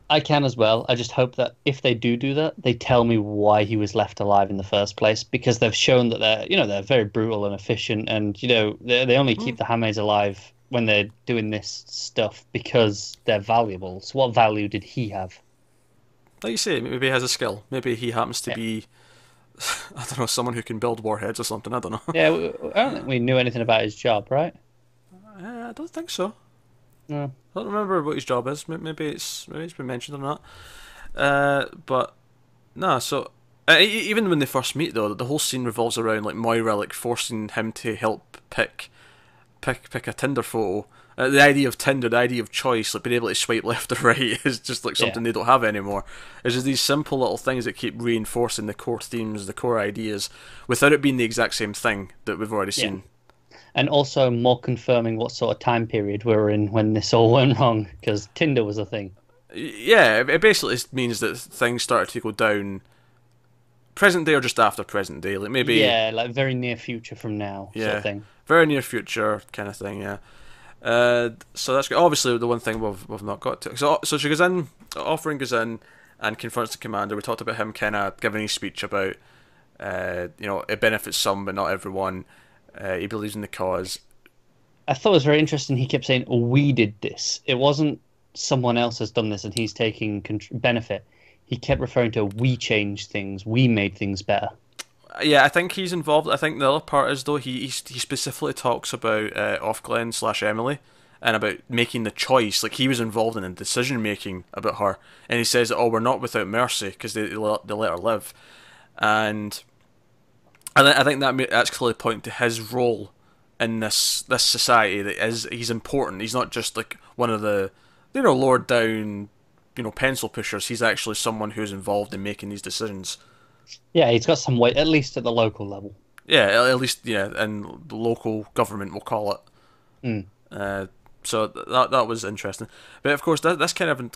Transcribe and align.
I 0.09 0.19
can 0.19 0.43
as 0.43 0.57
well. 0.57 0.85
I 0.89 0.95
just 0.95 1.13
hope 1.13 1.35
that 1.37 1.55
if 1.63 1.81
they 1.81 1.93
do 1.93 2.17
do 2.17 2.33
that, 2.33 2.53
they 2.57 2.73
tell 2.73 3.05
me 3.05 3.17
why 3.17 3.63
he 3.63 3.77
was 3.77 3.95
left 3.95 4.19
alive 4.19 4.49
in 4.49 4.57
the 4.57 4.63
first 4.63 4.97
place 4.97 5.23
because 5.23 5.59
they've 5.59 5.73
shown 5.75 6.09
that 6.09 6.19
they're 6.19 6.45
you 6.49 6.57
know 6.57 6.67
they're 6.67 6.81
very 6.83 7.05
brutal 7.05 7.45
and 7.45 7.55
efficient 7.55 8.09
and 8.09 8.41
you 8.43 8.49
know 8.49 8.77
they 8.81 9.05
they 9.05 9.15
only 9.17 9.35
keep 9.35 9.57
the 9.57 9.63
handmaids 9.65 9.97
alive 9.97 10.51
when 10.71 10.85
they're 10.85 11.09
doing 11.25 11.49
this 11.49 11.83
stuff 11.87 12.45
because 12.53 13.17
they're 13.25 13.39
valuable. 13.41 13.99
So 14.01 14.17
what 14.19 14.33
value 14.33 14.67
did 14.67 14.83
he 14.83 15.09
have? 15.09 15.39
Like 16.43 16.51
you 16.51 16.57
say, 16.57 16.79
maybe 16.79 17.07
he 17.07 17.11
has 17.11 17.23
a 17.23 17.27
skill. 17.27 17.63
Maybe 17.69 17.93
he 17.93 18.11
happens 18.11 18.41
to 18.41 18.51
Yeah. 18.51 18.55
be 18.55 18.85
I 19.95 20.05
don't 20.05 20.17
know, 20.17 20.25
someone 20.25 20.55
who 20.55 20.63
can 20.63 20.79
build 20.79 21.01
warheads 21.03 21.39
or 21.39 21.43
something. 21.43 21.73
I 21.73 21.79
don't 21.79 21.91
know. 21.91 22.01
Yeah, 22.15 22.31
we, 22.31 22.47
I 22.73 22.83
don't 22.83 22.93
think 22.93 23.05
we 23.07 23.19
knew 23.19 23.37
anything 23.37 23.61
about 23.61 23.81
his 23.81 23.95
job, 23.95 24.31
right? 24.31 24.55
Uh, 25.39 25.69
I 25.69 25.73
don't 25.73 25.89
think 25.89 26.09
so. 26.09 26.33
No. 27.09 27.25
I 27.55 27.59
don't 27.59 27.65
remember 27.67 28.01
what 28.01 28.15
his 28.15 28.25
job 28.25 28.47
is. 28.47 28.67
Maybe 28.67 29.07
it's 29.07 29.47
maybe 29.47 29.65
it's 29.65 29.73
been 29.73 29.85
mentioned 29.87 30.17
or 30.17 30.21
not. 30.21 30.41
Uh, 31.15 31.65
but 31.85 32.15
no. 32.75 32.99
So 32.99 33.31
uh, 33.67 33.77
even 33.79 34.29
when 34.29 34.39
they 34.39 34.45
first 34.45 34.75
meet, 34.75 34.93
though, 34.93 35.13
the 35.13 35.25
whole 35.25 35.39
scene 35.39 35.65
revolves 35.65 35.97
around 35.97 36.23
like 36.23 36.35
Moira 36.35 36.75
like 36.75 36.93
forcing 36.93 37.49
him 37.49 37.71
to 37.73 37.95
help 37.95 38.37
pick 38.49 38.89
pick 39.61 39.89
pick 39.89 40.07
a 40.07 40.13
Tinder 40.13 40.43
photo. 40.43 40.87
Uh, 41.17 41.27
the 41.29 41.41
idea 41.41 41.67
of 41.67 41.77
Tinder, 41.77 42.07
the 42.09 42.17
idea 42.17 42.41
of 42.41 42.49
choice, 42.51 42.93
like 42.93 43.03
being 43.03 43.15
able 43.17 43.27
to 43.27 43.35
swipe 43.35 43.63
left 43.73 43.91
or 43.91 43.95
right, 43.95 44.39
is 44.45 44.59
just 44.59 44.85
like 44.85 44.95
something 44.95 45.23
Yeah. 45.23 45.31
they 45.31 45.39
don't 45.39 45.45
have 45.45 45.63
anymore. 45.63 46.03
It's 46.43 46.53
just 46.55 46.65
these 46.65 46.81
simple 46.81 47.19
little 47.19 47.37
things 47.37 47.65
that 47.65 47.73
keep 47.73 47.95
reinforcing 47.97 48.65
the 48.65 48.73
core 48.73 49.01
themes, 49.01 49.45
the 49.45 49.53
core 49.53 49.79
ideas, 49.79 50.29
without 50.67 50.93
it 50.93 51.01
being 51.01 51.17
the 51.17 51.23
exact 51.25 51.53
same 51.55 51.73
thing 51.73 52.11
that 52.25 52.39
we've 52.39 52.51
already 52.51 52.71
Yeah. 52.75 52.83
seen. 52.83 53.03
And 53.75 53.87
also 53.89 54.29
more 54.31 54.59
confirming 54.59 55.17
what 55.17 55.31
sort 55.31 55.55
of 55.55 55.59
time 55.59 55.85
period 55.87 56.23
we 56.23 56.35
were 56.35 56.49
in 56.49 56.71
when 56.71 56.93
this 56.93 57.13
all 57.13 57.31
went 57.33 57.59
wrong, 57.59 57.87
because 57.99 58.27
Tinder 58.33 58.63
was 58.63 58.77
a 58.77 58.85
thing. 58.85 59.11
Yeah, 59.53 60.23
it- 60.27 60.41
basically 60.41 60.77
means 60.93 61.19
that 61.19 61.37
things 61.37 61.83
started 61.83 62.09
to 62.13 62.21
go 62.21 62.31
down 62.31 62.81
present 63.95 64.25
day 64.25 64.33
or 64.33 64.41
just 64.41 64.59
after 64.59 64.83
present 64.83 65.21
day. 65.21 65.37
Like 65.37 65.51
maybe 65.51 65.75
Yeah, 65.75 66.11
like 66.13 66.31
very 66.31 66.53
near 66.53 66.77
future 66.77 67.15
from 67.15 67.37
now, 67.37 67.65
sort 67.73 67.75
Yeah. 67.75 67.97
of 67.97 68.03
thing. 68.03 68.25
Very 68.51 68.65
near 68.65 68.81
future 68.81 69.41
kind 69.53 69.69
of 69.69 69.77
thing. 69.77 70.01
Yeah. 70.01 70.17
Uh, 70.81 71.29
so 71.53 71.73
that's 71.73 71.87
great. 71.87 71.95
Obviously, 71.95 72.37
the 72.37 72.47
one 72.47 72.59
thing 72.59 72.81
we've 72.81 73.07
we've 73.07 73.23
not 73.23 73.39
got 73.39 73.61
to. 73.61 73.77
So 73.77 73.99
so 74.03 74.17
she 74.17 74.27
goes 74.27 74.41
in, 74.41 74.67
Offred 74.89 75.39
goes 75.39 75.53
in, 75.53 75.79
and 76.19 76.37
confronts 76.37 76.73
the 76.73 76.77
commander. 76.77 77.15
We 77.15 77.21
talked 77.21 77.39
about 77.39 77.55
him 77.55 77.71
kind 77.71 77.95
of 77.95 78.19
giving 78.19 78.41
his 78.41 78.51
speech 78.51 78.83
about, 78.83 79.15
uh, 79.79 80.27
you 80.37 80.47
know, 80.47 80.65
it 80.67 80.81
benefits 80.81 81.15
some 81.15 81.45
but 81.45 81.55
not 81.55 81.71
everyone. 81.71 82.25
Uh, 82.77 82.95
he 82.95 83.07
believes 83.07 83.35
in 83.35 83.41
the 83.41 83.47
cause. 83.47 83.99
I 84.85 84.95
thought 84.95 85.11
it 85.11 85.13
was 85.13 85.23
very 85.23 85.39
interesting. 85.39 85.77
He 85.77 85.87
kept 85.87 86.03
saying, 86.03 86.25
"We 86.27 86.73
did 86.73 86.93
this." 86.99 87.39
It 87.45 87.57
wasn't 87.57 88.01
someone 88.33 88.77
else 88.77 88.99
has 88.99 89.11
done 89.11 89.29
this 89.29 89.45
and 89.45 89.53
he's 89.53 89.71
taking 89.71 90.25
benefit. 90.51 91.05
He 91.45 91.55
kept 91.55 91.79
referring 91.79 92.11
to, 92.11 92.25
"We 92.25 92.57
changed 92.57 93.11
things. 93.11 93.45
We 93.45 93.69
made 93.69 93.95
things 93.95 94.21
better." 94.21 94.49
Yeah, 95.21 95.43
I 95.43 95.49
think 95.49 95.73
he's 95.73 95.91
involved. 95.93 96.29
I 96.29 96.37
think 96.37 96.59
the 96.59 96.69
other 96.69 96.79
part 96.83 97.11
is 97.11 97.23
though 97.23 97.37
he 97.37 97.61
he, 97.67 97.99
specifically 97.99 98.53
talks 98.53 98.93
about 98.93 99.35
uh, 99.35 99.59
off 99.61 99.83
Glenn 99.83 100.11
slash 100.11 100.41
Emily 100.41 100.79
and 101.21 101.35
about 101.35 101.57
making 101.67 102.03
the 102.03 102.11
choice. 102.11 102.63
Like 102.63 102.75
he 102.75 102.87
was 102.87 102.99
involved 102.99 103.35
in 103.35 103.43
the 103.43 103.49
decision 103.49 104.01
making 104.01 104.45
about 104.53 104.77
her, 104.77 104.97
and 105.27 105.37
he 105.37 105.43
says 105.43 105.71
oh 105.71 105.87
we're 105.87 105.99
not 105.99 106.21
without 106.21 106.47
mercy 106.47 106.89
because 106.89 107.13
they 107.13 107.27
they 107.27 107.35
let, 107.35 107.67
her 107.67 107.97
live, 107.97 108.33
and 108.99 109.61
I 110.75 110.83
thi- 110.83 110.99
I 110.99 111.03
think 111.03 111.19
that 111.19 111.49
that's 111.49 111.69
clearly 111.69 112.21
to 112.21 112.31
his 112.31 112.61
role 112.61 113.11
in 113.59 113.79
this 113.79 114.21
this 114.23 114.43
society 114.43 115.01
that 115.01 115.23
is 115.23 115.47
he's 115.51 115.69
important. 115.69 116.21
He's 116.21 116.33
not 116.33 116.51
just 116.51 116.77
like 116.77 116.97
one 117.15 117.29
of 117.29 117.41
the 117.41 117.71
you 118.13 118.21
know 118.21 118.35
lowered 118.35 118.65
down 118.67 119.29
you 119.75 119.83
know 119.83 119.91
pencil 119.91 120.29
pushers. 120.29 120.67
He's 120.67 120.81
actually 120.81 121.15
someone 121.15 121.51
who's 121.51 121.73
involved 121.73 122.13
in 122.13 122.23
making 122.23 122.49
these 122.49 122.61
decisions. 122.61 123.17
Yeah, 123.93 124.09
he's 124.11 124.25
got 124.25 124.37
some 124.37 124.57
weight, 124.57 124.77
at 124.77 124.87
least 124.87 125.17
at 125.17 125.23
the 125.23 125.31
local 125.31 125.67
level. 125.67 125.95
Yeah, 126.25 126.67
at 126.67 126.77
least 126.77 126.99
yeah, 127.03 127.29
and 127.35 127.65
the 127.87 127.95
local 127.95 128.47
government 128.53 128.93
will 128.93 129.01
call 129.01 129.33
it. 129.33 129.39
Mm. 130.03 130.25
Uh, 130.51 130.87
so 131.23 131.47
that 131.47 131.91
that 131.91 132.07
was 132.07 132.23
interesting, 132.23 132.67
but 133.03 133.11
of 133.11 133.21
course 133.21 133.41
that 133.41 133.59
this 133.59 133.73
kind 133.73 133.91
of 133.91 134.11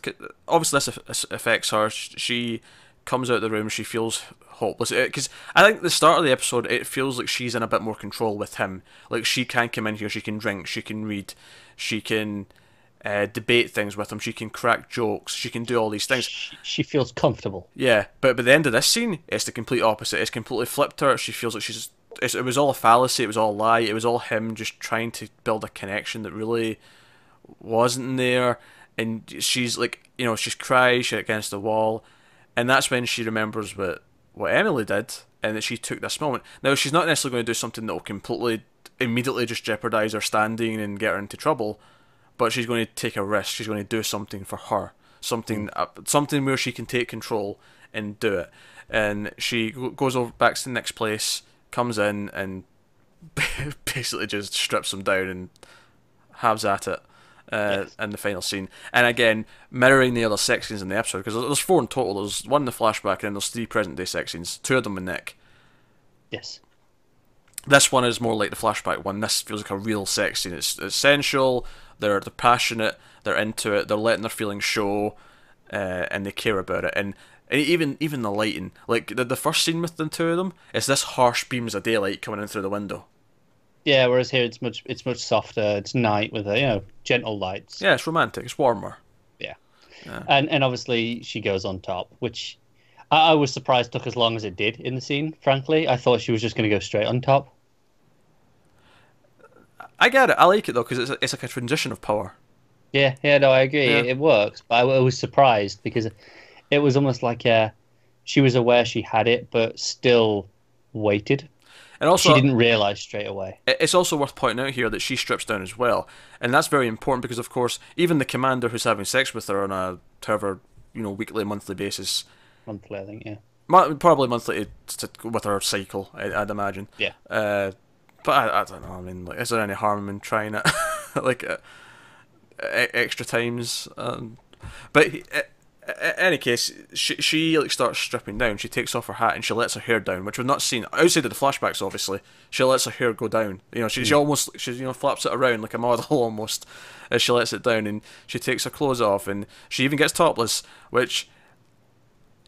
obviously 0.47 0.93
this 1.07 1.25
affects 1.29 1.69
her. 1.69 1.89
She 1.89 2.61
comes 3.05 3.29
out 3.29 3.37
of 3.37 3.41
the 3.41 3.49
room, 3.49 3.69
she 3.69 3.83
feels 3.83 4.23
hopeless 4.47 4.89
because 4.89 5.29
I 5.53 5.63
think 5.63 5.81
the 5.81 5.89
start 5.89 6.19
of 6.19 6.25
the 6.25 6.31
episode 6.31 6.65
it 6.71 6.87
feels 6.87 7.19
like 7.19 7.27
she's 7.27 7.53
in 7.53 7.61
a 7.61 7.67
bit 7.67 7.81
more 7.81 7.95
control 7.95 8.37
with 8.37 8.55
him. 8.55 8.81
Like 9.09 9.25
she 9.25 9.45
can 9.45 9.69
come 9.69 9.87
in 9.87 9.95
here, 9.95 10.09
she 10.09 10.21
can 10.21 10.37
drink, 10.37 10.67
she 10.67 10.81
can 10.81 11.05
read, 11.05 11.33
she 11.75 12.01
can 12.01 12.47
uh, 13.05 13.27
debate 13.27 13.69
things 13.69 13.95
with 13.95 14.11
him, 14.11 14.19
she 14.19 14.33
can 14.33 14.49
crack 14.49 14.89
jokes, 14.89 15.33
she 15.33 15.49
can 15.49 15.63
do 15.63 15.77
all 15.77 15.91
these 15.91 16.07
things. 16.07 16.25
She, 16.25 16.57
she 16.63 16.83
feels 16.83 17.11
comfortable. 17.11 17.69
Yeah, 17.75 18.07
but 18.19 18.35
by 18.35 18.43
the 18.43 18.51
end 18.51 18.65
of 18.65 18.73
this 18.73 18.87
scene, 18.87 19.19
it's 19.27 19.45
the 19.45 19.51
complete 19.51 19.81
opposite. 19.81 20.19
It's 20.19 20.31
completely 20.31 20.65
flipped 20.65 20.99
her. 21.01 21.17
She 21.17 21.31
feels 21.31 21.53
like 21.53 21.63
she's. 21.63 21.89
It's, 22.21 22.33
it 22.33 22.43
was 22.43 22.57
all 22.57 22.69
a 22.69 22.73
fallacy. 22.73 23.23
It 23.23 23.27
was 23.27 23.37
all 23.37 23.51
a 23.51 23.53
lie. 23.53 23.81
It 23.81 23.93
was 23.93 24.05
all 24.05 24.19
him 24.19 24.55
just 24.55 24.79
trying 24.79 25.11
to 25.11 25.27
build 25.43 25.63
a 25.63 25.69
connection 25.69 26.23
that 26.23 26.31
really 26.31 26.79
wasn't 27.59 28.17
there. 28.17 28.59
And 28.97 29.23
she's 29.39 29.77
like, 29.77 30.09
you 30.17 30.25
know, 30.25 30.35
she's 30.35 30.55
crying, 30.55 31.01
she's 31.01 31.19
against 31.19 31.51
the 31.51 31.59
wall, 31.59 32.03
and 32.55 32.69
that's 32.69 32.89
when 32.89 33.05
she 33.05 33.23
remembers 33.23 33.77
what 33.77 34.03
what 34.33 34.53
Emily 34.53 34.83
did, 34.83 35.13
and 35.43 35.55
that 35.55 35.63
she 35.63 35.77
took 35.77 36.01
this 36.01 36.19
moment. 36.19 36.43
Now 36.63 36.73
she's 36.75 36.93
not 36.93 37.05
necessarily 37.05 37.35
going 37.35 37.45
to 37.45 37.49
do 37.49 37.53
something 37.53 37.85
that 37.85 37.93
will 37.93 37.99
completely, 37.99 38.63
immediately 38.99 39.45
just 39.45 39.63
jeopardize 39.63 40.13
her 40.13 40.21
standing 40.21 40.79
and 40.81 40.99
get 40.99 41.13
her 41.13 41.19
into 41.19 41.37
trouble, 41.37 41.79
but 42.38 42.52
she's 42.52 42.65
going 42.65 42.86
to 42.86 42.91
take 42.93 43.15
a 43.15 43.24
risk. 43.24 43.56
She's 43.56 43.67
going 43.67 43.80
to 43.82 43.88
do 43.88 44.04
something 44.04 44.43
for 44.43 44.58
her, 44.58 44.93
something 45.21 45.69
uh, 45.74 45.88
something 46.06 46.45
where 46.45 46.58
she 46.58 46.71
can 46.71 46.86
take 46.86 47.08
control 47.08 47.60
and 47.93 48.19
do 48.19 48.39
it. 48.39 48.50
And 48.89 49.32
she 49.38 49.71
goes 49.71 50.15
over 50.15 50.32
back 50.34 50.56
to 50.56 50.63
the 50.65 50.69
Nick's 50.69 50.91
place, 50.91 51.41
comes 51.71 51.98
in 51.98 52.30
and 52.34 52.63
basically 53.86 54.28
just 54.28 54.54
strips 54.54 54.93
him 54.93 55.04
down 55.04 55.28
and 55.28 55.50
halves 56.36 56.65
at 56.65 56.88
it. 56.88 57.00
Uh, 57.52 57.84
Yes. 57.84 57.95
in 58.00 58.10
the 58.10 58.17
final 58.17 58.41
scene, 58.41 58.67
and 58.91 59.06
again 59.06 59.45
mirroring 59.69 60.15
the 60.15 60.26
other 60.26 60.36
sex 60.36 60.67
scenes 60.67 60.82
in 60.82 60.88
the 60.89 60.98
episode 60.98 61.19
because 61.19 61.36
there's 61.36 61.60
four 61.60 61.80
in 61.80 61.88
total. 61.88 62.15
There's 62.15 62.43
one 62.43 62.63
in 62.63 62.65
the 62.65 62.71
flashback, 62.71 63.17
and 63.17 63.21
then 63.21 63.34
there's 63.36 63.50
three 63.50 63.67
present 63.67 63.98
day 63.98 64.06
sex 64.06 64.32
scenes. 64.32 64.58
Two 64.58 64.78
of 64.78 64.84
them 64.84 64.95
with 64.95 65.04
Nick. 65.04 65.38
Yes. 66.32 66.60
This 67.67 67.91
one 67.91 68.04
is 68.04 68.19
more 68.19 68.34
like 68.36 68.50
the 68.50 68.56
flashback 68.56 69.04
one. 69.06 69.19
This 69.19 69.43
feels 69.43 69.62
like 69.62 69.69
a 69.69 69.78
real 69.78 70.08
sex 70.08 70.41
scene. 70.41 70.54
It's 70.54 70.80
essential. 70.80 71.67
They're 71.99 72.19
they're 72.19 72.31
passionate. 72.31 72.97
They're 73.23 73.38
into 73.38 73.73
it. 73.73 73.88
They're 73.88 73.97
letting 73.97 74.21
their 74.21 74.29
feelings 74.29 74.63
show, 74.63 75.15
uh, 75.71 76.05
and 76.12 76.25
they 76.25 76.31
care 76.31 76.60
about 76.60 76.86
it. 76.86 76.93
And, 76.95 77.15
and 77.49 77.60
even 77.62 77.97
even 77.99 78.21
the 78.21 78.31
lighting, 78.31 78.71
like 78.88 79.15
the 79.15 79.23
the 79.23 79.36
first 79.36 79.63
scene 79.63 79.81
with 79.81 79.97
the 79.97 80.08
two 80.08 80.29
of 80.29 80.38
them, 80.38 80.53
is 80.73 80.86
this 80.86 81.03
harsh 81.03 81.43
beams 81.45 81.75
of 81.75 81.84
daylight 81.84 82.21
coming 82.21 82.41
in 82.41 82.47
through 82.47 82.63
the 82.63 82.69
window. 82.69 83.05
Yeah, 83.84 84.08
whereas 84.08 84.31
here 84.31 84.43
it's 84.43 84.62
much 84.62 84.84
it's 84.86 85.05
much 85.05 85.19
softer. 85.19 85.75
It's 85.77 85.93
night 85.93 86.34
with 86.34 86.47
a 86.47 86.60
you 86.60 86.65
know 86.65 86.84
gentle 87.03 87.38
lights. 87.38 87.81
Yeah, 87.81 87.93
it's 87.93 88.08
romantic. 88.08 88.45
It's 88.45 88.58
warmer. 88.58 88.97
Yeah. 90.05 90.23
And 90.27 90.49
and 90.49 90.63
obviously 90.63 91.23
she 91.23 91.41
goes 91.41 91.65
on 91.65 91.79
top, 91.79 92.12
which 92.19 92.58
I, 93.12 93.31
I 93.31 93.34
was 93.34 93.51
surprised 93.51 93.91
took 93.91 94.08
as 94.08 94.15
long 94.15 94.36
as 94.36 94.43
it 94.43 94.55
did 94.55 94.79
in 94.79 94.95
the 94.95 95.01
scene. 95.01 95.36
Frankly, 95.41 95.88
I 95.88 95.97
thought 95.97 96.21
she 96.21 96.31
was 96.31 96.41
just 96.41 96.55
going 96.55 96.69
to 96.69 96.75
go 96.75 96.79
straight 96.79 97.08
on 97.08 97.21
top. 97.21 97.53
I 99.99 100.10
get 100.10 100.29
it. 100.29 100.36
I 100.38 100.45
like 100.45 100.67
it 100.69 100.73
though 100.73 100.84
because 100.84 100.97
it's 100.99 101.12
it's 101.21 101.34
like 101.34 101.43
a 101.43 101.47
transition 101.47 101.91
of 101.91 102.01
power. 102.01 102.34
Yeah, 102.91 103.15
yeah, 103.23 103.38
no, 103.38 103.51
I 103.51 103.62
agree. 103.62 103.88
Yeah. 103.89 103.99
It, 103.99 104.05
it 104.05 104.17
works, 104.17 104.63
but 104.67 104.75
I, 104.75 104.79
I 104.81 104.99
was 104.99 105.17
surprised 105.17 105.84
because 105.84 106.08
it 106.71 106.79
was 106.79 106.95
almost 106.95 107.23
like 107.23 107.45
uh, 107.45 107.69
she 108.23 108.41
was 108.41 108.55
aware 108.55 108.86
she 108.86 109.01
had 109.01 109.27
it, 109.27 109.49
but 109.51 109.79
still 109.79 110.47
waited. 110.93 111.49
And 111.99 112.10
also, 112.10 112.29
she 112.29 112.36
didn't 112.36 112.55
realize 112.55 112.99
straight 112.99 113.27
away. 113.27 113.60
It's 113.67 113.93
also 113.93 114.17
worth 114.17 114.36
pointing 114.36 114.65
out 114.65 114.73
here 114.73 114.89
that 114.89 115.01
she 115.01 115.15
strips 115.15 115.45
down 115.45 115.62
as 115.62 115.77
well, 115.77 116.08
and 116.41 116.53
that's 116.53 116.67
very 116.67 116.88
important 116.88 117.21
because, 117.21 117.39
of 117.39 117.49
course, 117.49 117.79
even 117.95 118.17
the 118.17 118.25
commander 118.25 118.69
who's 118.69 118.84
having 118.84 119.05
sex 119.05 119.34
with 119.34 119.47
her 119.47 119.63
on 119.63 119.71
a 119.71 119.99
however 120.25 120.60
you 120.93 121.01
know 121.01 121.12
weekly, 121.12 121.43
monthly 121.43 121.75
basis, 121.75 122.25
Monthly, 122.65 122.99
I 122.99 123.05
think. 123.05 123.23
Yeah. 123.25 123.36
probably 123.67 124.27
monthly 124.27 124.67
to, 124.88 125.08
to, 125.08 125.27
with 125.27 125.43
her 125.43 125.60
cycle, 125.62 126.10
I, 126.13 126.34
I'd 126.34 126.49
imagine. 126.49 126.88
Yeah. 126.97 127.13
Uh, 127.29 127.71
but 128.25 128.31
I, 128.51 128.61
I 128.61 128.63
don't 128.63 128.81
know. 128.81 128.93
I 128.93 129.01
mean, 129.01 129.25
like, 129.25 129.39
is 129.39 129.49
there 129.49 129.61
any 129.61 129.73
harm 129.73 130.09
in 130.09 130.19
trying 130.19 130.55
it, 130.55 130.65
like 131.21 131.43
uh, 131.47 131.57
extra 132.59 133.25
times? 133.25 133.88
Um, 133.97 134.38
but 134.93 135.09
he- 135.11 135.23
uh, 135.35 135.41
any 136.17 136.39
case, 136.39 136.71
she 136.95 137.15
she 137.17 137.59
like 137.59 137.71
starts 137.71 137.99
stripping 137.99 138.39
down. 138.39 138.57
She 138.57 138.67
takes 138.67 138.95
off 138.95 139.05
her 139.05 139.13
hat 139.13 139.35
and 139.35 139.45
she 139.45 139.53
lets 139.53 139.75
her 139.75 139.79
hair 139.79 139.99
down, 139.99 140.25
which 140.25 140.39
we've 140.39 140.47
not 140.47 140.63
seen 140.63 140.83
outside 140.91 141.25
of 141.25 141.29
the 141.31 141.35
flashbacks. 141.38 141.79
Obviously, 141.85 142.21
she 142.49 142.63
lets 142.63 142.85
her 142.85 142.91
hair 142.91 143.13
go 143.13 143.27
down. 143.27 143.61
You 143.71 143.81
know, 143.81 143.88
she 143.88 144.03
she 144.03 144.13
almost 144.15 144.49
she 144.57 144.71
you 144.71 144.85
know 144.85 144.93
flaps 144.93 145.27
it 145.27 145.33
around 145.33 145.61
like 145.61 145.75
a 145.75 145.77
model 145.77 146.05
almost 146.09 146.65
as 147.11 147.21
she 147.21 147.31
lets 147.31 147.53
it 147.53 147.61
down, 147.61 147.85
and 147.85 148.01
she 148.25 148.39
takes 148.39 148.63
her 148.63 148.71
clothes 148.71 148.99
off, 148.99 149.27
and 149.27 149.45
she 149.69 149.83
even 149.83 149.97
gets 149.97 150.13
topless, 150.13 150.63
which. 150.89 151.29